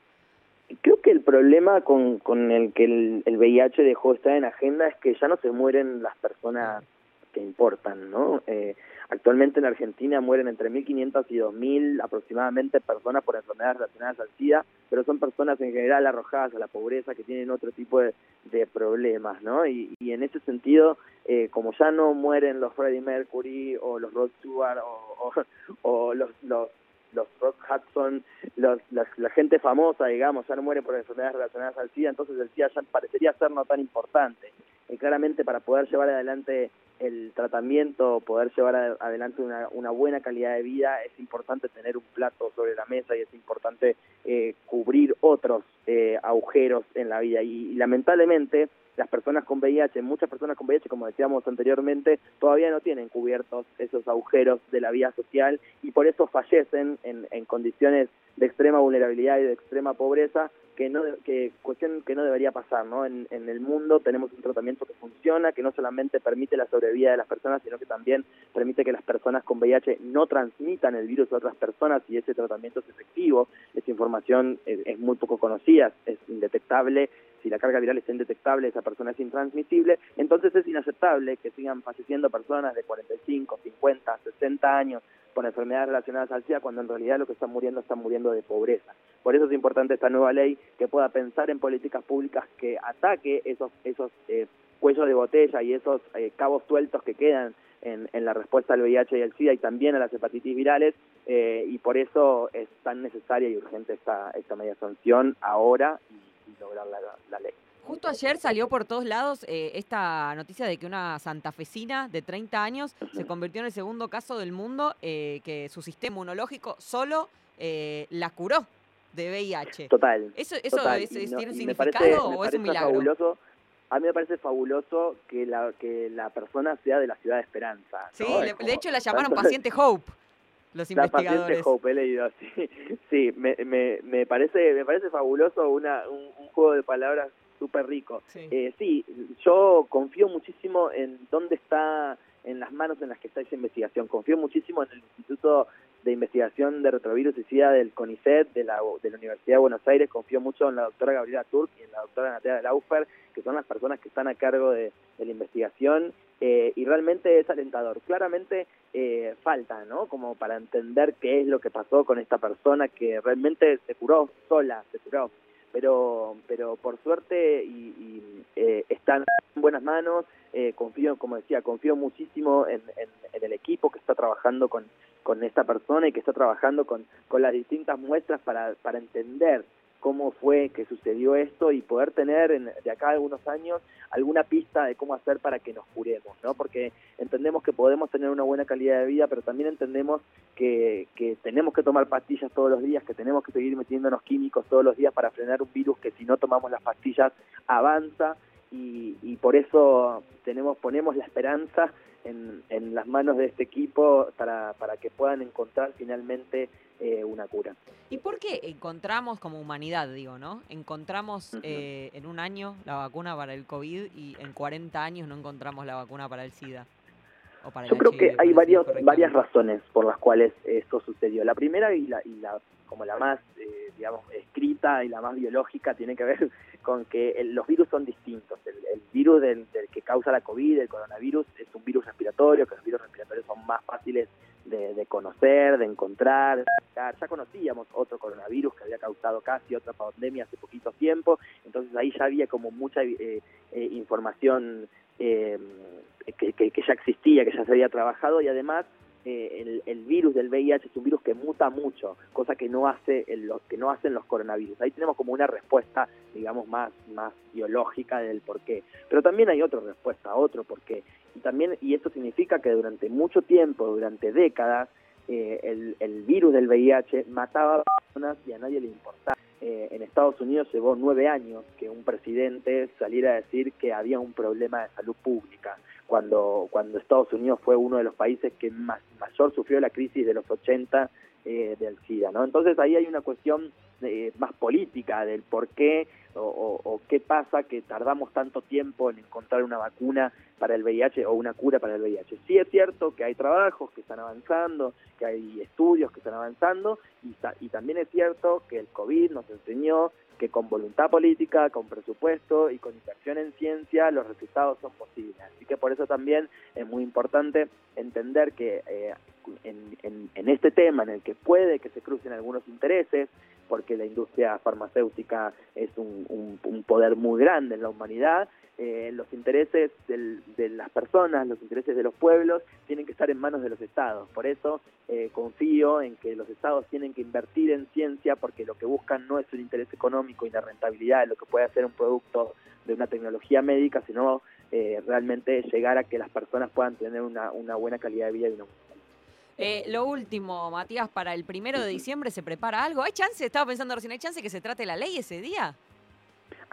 [0.82, 4.44] Creo que el problema con, con el que el, el VIH dejó de estar en
[4.44, 6.84] agenda es que ya no se mueren las personas
[7.32, 8.42] que importan, ¿no?
[8.46, 8.74] Eh,
[9.12, 14.64] actualmente en Argentina mueren entre 1.500 y 2.000 aproximadamente personas por enfermedades relacionadas al SIDA,
[14.88, 18.14] pero son personas en general arrojadas a la pobreza que tienen otro tipo de,
[18.72, 19.66] problemas, ¿no?
[19.66, 20.96] Y, en ese sentido,
[21.26, 25.32] eh, como ya no mueren los Freddie Mercury o los Rod Stewart o, o,
[25.82, 26.68] o los, los
[27.12, 28.24] los Rock Hudson,
[28.56, 32.38] los, la, la gente famosa, digamos, ya no muere por enfermedades relacionadas al SIDA, entonces
[32.38, 34.52] el SIDA ya parecería ser no tan importante.
[34.98, 36.70] Claramente para poder llevar adelante
[37.02, 42.04] el tratamiento, poder llevar adelante una, una buena calidad de vida, es importante tener un
[42.14, 47.42] plato sobre la mesa y es importante eh, cubrir otros eh, agujeros en la vida.
[47.42, 52.80] Y lamentablemente las personas con VIH, muchas personas con VIH, como decíamos anteriormente, todavía no
[52.80, 58.08] tienen cubiertos esos agujeros de la vida social y por eso fallecen en, en condiciones
[58.36, 62.86] de extrema vulnerabilidad y de extrema pobreza que no que cuestión que no debería pasar
[62.86, 66.66] no en, en el mundo tenemos un tratamiento que funciona que no solamente permite la
[66.66, 68.24] sobrevida de las personas sino que también
[68.54, 72.34] permite que las personas con VIH no transmitan el virus a otras personas y ese
[72.34, 77.10] tratamiento es efectivo esa información es muy poco conocida es indetectable
[77.42, 81.82] si la carga viral es indetectable, esa persona es intransmisible, entonces es inaceptable que sigan
[81.82, 85.02] falleciendo personas de 45, 50, 60 años
[85.34, 88.42] con enfermedades relacionadas al SIDA cuando en realidad lo que están muriendo están muriendo de
[88.42, 88.94] pobreza.
[89.22, 93.42] Por eso es importante esta nueva ley que pueda pensar en políticas públicas que ataque
[93.44, 94.46] esos esos eh,
[94.80, 98.82] cuellos de botella y esos eh, cabos sueltos que quedan en, en, la respuesta al
[98.82, 100.94] VIH y al SIDA y también a las hepatitis virales
[101.26, 106.31] eh, y por eso es tan necesaria y urgente esta, esta media sanción ahora y,
[106.60, 106.98] lograr la,
[107.30, 107.52] la, ley.
[107.84, 112.62] Justo ayer salió por todos lados eh, esta noticia de que una santafesina de 30
[112.62, 117.28] años se convirtió en el segundo caso del mundo eh, que su sistema inmunológico solo
[117.58, 118.66] eh, la curó
[119.12, 119.88] de VIH.
[119.88, 120.32] Total.
[120.36, 121.02] ¿Eso, eso total.
[121.02, 122.90] Es, no, ¿tiene un significado parece, o es un milagro?
[122.90, 123.38] Fabuloso.
[123.90, 127.42] A mí me parece fabuloso que la, que la persona sea de la ciudad de
[127.42, 128.08] Esperanza.
[128.12, 128.42] Sí, ¿no?
[128.42, 130.10] le, como, de hecho la llamaron paciente Hope.
[130.74, 131.58] Los la investigadores.
[131.58, 132.46] paciente Hope, he leído así.
[133.10, 137.86] Sí, me, me, me, parece, me parece fabuloso una, un, un juego de palabras súper
[137.86, 138.22] rico.
[138.28, 138.48] Sí.
[138.50, 139.04] Eh, sí,
[139.44, 144.08] yo confío muchísimo en dónde está, en las manos en las que está esa investigación.
[144.08, 145.68] Confío muchísimo en el Instituto
[146.04, 149.86] de Investigación de Retrovirus y SIDA del CONICET, de la, de la Universidad de Buenos
[149.86, 150.10] Aires.
[150.10, 153.54] Confío mucho en la doctora Gabriela Turk y en la doctora Natalia Laufer, que son
[153.54, 156.12] las personas que están a cargo de, la investigación.
[156.40, 158.00] Eh, y realmente es alentador.
[158.00, 160.06] Claramente eh, falta, ¿no?
[160.06, 164.28] Como para entender qué es lo que pasó con esta persona que realmente se curó
[164.48, 165.30] sola, se curó
[165.72, 169.24] pero pero por suerte y, y eh, están
[169.56, 172.82] en buenas manos eh, confío como decía confío muchísimo en,
[173.40, 174.84] el equipo que está trabajando con
[175.22, 179.64] con esta persona y que está trabajando con con las distintas muestras para para entender
[180.02, 184.42] cómo fue que sucedió esto y poder tener en, de acá a algunos años alguna
[184.42, 186.54] pista de cómo hacer para que nos curemos, ¿no?
[186.54, 190.20] Porque entendemos que podemos tener una buena calidad de vida, pero también entendemos
[190.56, 194.66] que, que tenemos que tomar pastillas todos los días, que tenemos que seguir metiéndonos químicos
[194.66, 197.32] todos los días para frenar un virus que si no tomamos las pastillas
[197.68, 198.36] avanza
[198.72, 201.92] y, y por eso tenemos ponemos la esperanza
[202.24, 206.68] en, en, las manos de este equipo para, para que puedan encontrar finalmente
[207.00, 207.74] eh, una cura.
[208.10, 210.62] ¿Y por qué encontramos como humanidad, digo, ¿no?
[210.68, 211.60] Encontramos uh -huh.
[211.64, 215.86] eh, en un año la vacuna para el COVID y en 40 años no encontramos
[215.86, 216.86] la vacuna para el SIDA.
[217.64, 221.00] O para Yo el creo HIV, que hay varios, varias razones por las cuales esto
[221.00, 221.44] sucedió.
[221.44, 225.34] La primera y la, y la como la más, eh, digamos, escrita y la más
[225.34, 226.50] biológica tiene que ver
[226.82, 228.58] con que el, los virus son distintos.
[228.66, 232.66] El, el virus del, del, que causa la COVID, el coronavirus, es un virus respiratorio,
[232.66, 234.28] que los virus respiratorios son más fáciles
[234.64, 236.64] de, conocer, de encontrar,
[236.94, 242.12] ya conocíamos otro coronavirus que había causado casi otra pandemia hace poquito tiempo, entonces ahí
[242.16, 243.40] ya había como mucha eh,
[243.72, 245.58] eh, información eh,
[246.38, 248.40] que, que ya existía, que ya se había trabajado.
[248.40, 248.86] Y además
[249.24, 252.88] eh, el, el, virus del VIH es un virus que muta mucho, cosa que no
[252.88, 254.80] hace el, que no hacen los coronavirus.
[254.80, 258.82] Ahí tenemos como una respuesta, digamos, más, más biológica del por qué.
[259.08, 261.04] Pero también hay otra respuesta, otro por qué.
[261.36, 264.88] Y también, y esto significa que durante mucho tiempo, durante décadas,
[265.28, 269.38] eh, el, el, virus del VIH mataba a personas y a nadie le importaba.
[269.60, 274.18] Eh, en Estados Unidos llevó nueve años que un presidente saliera a decir que había
[274.18, 275.78] un problema de salud pública
[276.12, 280.26] cuando, cuando Estados Unidos fue uno de los países que más, mayor sufrió la crisis
[280.26, 281.08] de los 80
[281.46, 282.30] eh, del SIDA.
[282.30, 282.44] ¿no?
[282.44, 287.80] Entonces ahí hay una cuestión eh, más política del por qué o, qué pasa que
[287.80, 292.02] tardamos tanto tiempo en encontrar una vacuna para el VIH o una cura para el
[292.02, 292.40] VIH.
[292.46, 296.98] Sí es cierto que hay trabajos que están avanzando, que hay estudios que están avanzando
[297.22, 297.34] y,
[297.64, 302.68] y también es cierto que el COVID nos enseñó que con voluntad política, con presupuesto
[302.68, 305.40] y con inversión en ciencia los resultados son posibles.
[305.40, 309.14] Así que por eso también es muy importante entender que eh,
[309.62, 313.28] en, en, en, este tema en el que puede que se crucen algunos intereses,
[313.68, 318.48] porque la industria farmacéutica es un, un, un poder muy grande en la humanidad,
[318.78, 323.30] eh, los intereses del, de las personas, los intereses de los pueblos, tienen que estar
[323.30, 324.28] en manos de los estados.
[324.30, 328.74] Por eso eh, confío en que los estados tienen que invertir en ciencia porque lo
[328.74, 331.84] que buscan no es el interés económico y la rentabilidad de lo que puede hacer
[331.84, 332.54] un producto
[332.86, 337.52] de una tecnología médica, sino eh, realmente llegar a que las personas puedan tener una,
[337.52, 338.64] una buena calidad de vida y una
[339.58, 343.02] Eh, lo último, Matías, para el primero de diciembre se prepara algo.
[343.02, 343.44] ¿Hay chance?
[343.44, 345.76] Estaba pensando recién, ¿hay chance que se trate la ley ese día?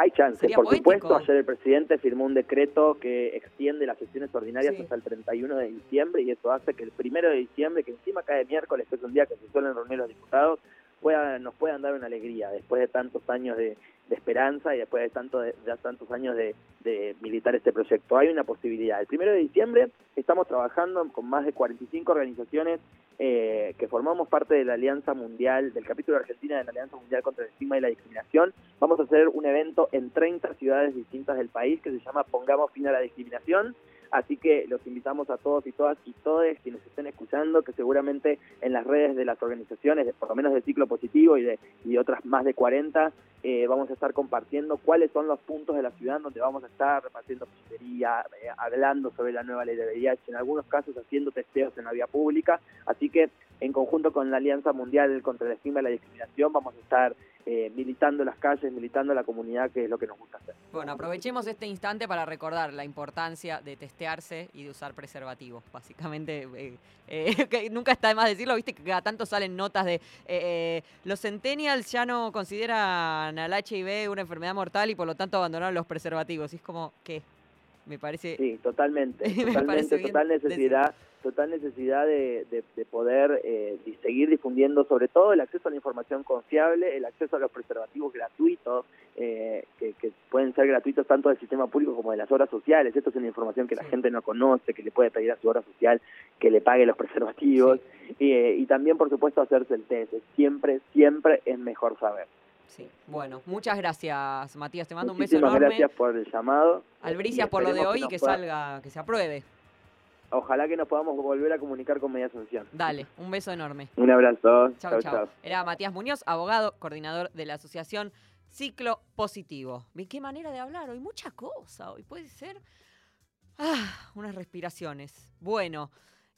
[0.02, 0.91] Hay chances, por poético.
[0.91, 1.16] supuesto.
[1.18, 4.84] Ayer el presidente firmó un decreto que extiende las sesiones ordinarias Sí.
[4.84, 8.24] hasta el 31 de diciembre y eso hace que el primero de diciembre, que encima
[8.24, 10.60] cae miércoles, que es un día que se suelen reunir los diputados,
[11.00, 13.78] pueda, nos puedan dar una alegría después de tantos años de,
[14.10, 18.18] de esperanza y después de, tanto de, tantos años de, de militar este proyecto.
[18.18, 19.00] Hay una posibilidad.
[19.00, 22.80] El primero de diciembre estamos trabajando con más de 45 organizaciones
[23.22, 27.22] eh, que formamos parte de la Alianza Mundial, del capítulo Argentina de la Alianza Mundial
[27.22, 28.54] contra el Estigma y la Discriminación.
[28.80, 32.72] Vamos a hacer un evento en 30 ciudades distintas del país que se llama Pongamos
[32.72, 33.76] fin a la discriminación.
[34.12, 38.39] Así que los invitamos a todos y todas y todos quienes estén escuchando, que seguramente
[38.62, 41.97] en las redes de las organizaciones, por lo menos de Ciclo Positivo y de y
[41.97, 43.12] otras más de 40,
[43.43, 46.68] eh, vamos a estar compartiendo cuáles son los puntos de la ciudad donde vamos a
[46.68, 51.32] estar repartiendo billetería, eh, hablando sobre la nueva ley de VIH, en algunos casos haciendo
[51.32, 52.60] testeos en la vía pública.
[52.86, 53.30] Así que
[53.60, 57.16] en conjunto con la Alianza Mundial contra el Estigma y la Discriminación vamos a estar
[57.45, 60.55] eh, militando las calles, militando la comunidad, que es lo que nos gusta hacer.
[60.72, 65.64] Bueno, aprovechemos este instante para recordar la importancia de testearse y de usar preservativos.
[65.72, 66.78] Básicamente, eh,
[67.10, 70.01] eh, que nunca está de más decirlo, viste que cada tanto salen notas de eh,
[70.28, 75.38] eh, los centennials ya no consideran al HIV una enfermedad mortal y por lo tanto
[75.38, 76.53] abandonaron los preservativos.
[76.53, 77.22] Y es como que
[77.88, 78.38] me parece...
[78.38, 85.07] Sí, totalmente, totalmente, total necesidad, total necesidad de, de- de poder eh, seguir difundiendo sobre
[85.07, 88.86] todo el acceso a la información confiable, el acceso a los preservativos gratuitos,
[89.17, 92.95] eh, que, que pueden ser gratuitos tanto del sistema público como de las obras sociales.
[92.95, 95.49] Esto es una información que la gente no conoce, que le puede pedir a su
[95.49, 96.01] obra social
[96.39, 97.80] que le pague los preservativos.
[98.17, 100.13] Y, eh, y también, por supuesto, hacerse el test.
[100.36, 102.28] Siempre, siempre es mejor saber.
[102.67, 102.88] Sí.
[103.07, 104.88] Bueno, muchas gracias, Matías.
[104.88, 105.59] Te mando un beso enorme.
[105.59, 106.84] gracias por el llamado.
[107.01, 109.43] Albricias por lo de hoy y que pueda- salga, que se apruebe.
[110.32, 112.67] Ojalá que nos podamos volver a comunicar con Media Asunción.
[112.71, 113.89] Dale, un beso enorme.
[113.95, 114.69] Un abrazo.
[114.77, 115.11] Chau, Chau, chau.
[115.25, 115.30] chau.
[115.43, 118.11] Era Matías Muñoz, abogado, coordinador de la asociación
[118.49, 119.86] Ciclo Positivo.
[119.93, 120.99] ¿Ve qué manera de hablar hoy?
[120.99, 122.03] Mucha cosa hoy.
[122.03, 122.61] Puede ser.
[123.57, 125.34] Ah, unas respiraciones.
[125.39, 125.91] Bueno.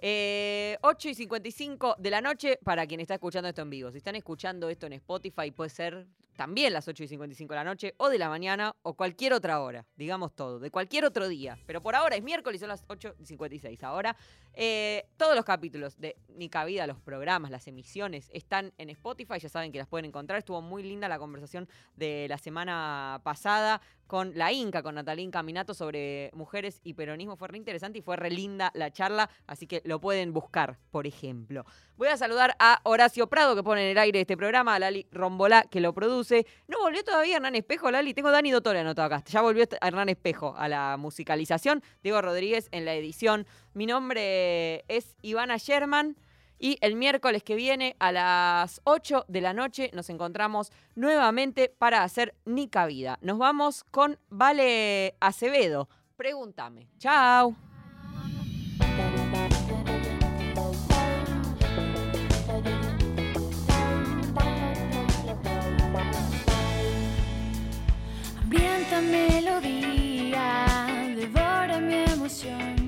[0.03, 3.91] eh, 8 y 55 de la noche para quien está escuchando esto en vivo.
[3.91, 6.07] Si están escuchando esto en Spotify, puede ser
[6.41, 9.61] también las 8 y 55 de la noche, o de la mañana, o cualquier otra
[9.61, 9.85] hora.
[9.95, 11.55] Digamos todo, de cualquier otro día.
[11.67, 13.83] Pero por ahora es miércoles, son las 8 y 56.
[13.83, 14.17] Ahora,
[14.55, 19.37] eh, todos los capítulos de Ni Cabida, los programas, las emisiones, están en Spotify.
[19.39, 20.39] Ya saben que las pueden encontrar.
[20.39, 23.79] Estuvo muy linda la conversación de la semana pasada
[24.11, 27.37] con la Inca, con Natalín Caminato sobre mujeres y peronismo.
[27.37, 31.07] Fue re interesante y fue re linda la charla, así que lo pueden buscar, por
[31.07, 31.65] ejemplo.
[31.95, 35.07] Voy a saludar a Horacio Prado, que pone en el aire este programa, a Lali
[35.11, 36.30] Rombolá, que lo produce.
[36.67, 38.13] No volvió todavía Hernán Espejo, Lali.
[38.13, 39.23] Tengo Dani Dottore anotado acá.
[39.27, 41.83] Ya volvió Hernán Espejo a la musicalización.
[42.03, 43.45] Diego Rodríguez en la edición.
[43.73, 46.17] Mi nombre es Ivana Sherman.
[46.63, 52.03] Y el miércoles que viene a las 8 de la noche nos encontramos nuevamente para
[52.03, 53.17] hacer Ni Cabida.
[53.21, 55.89] Nos vamos con Vale Acevedo.
[56.17, 56.87] Pregúntame.
[56.99, 57.70] Chao.
[69.11, 70.45] melodía
[71.15, 72.80] devora mi emoción.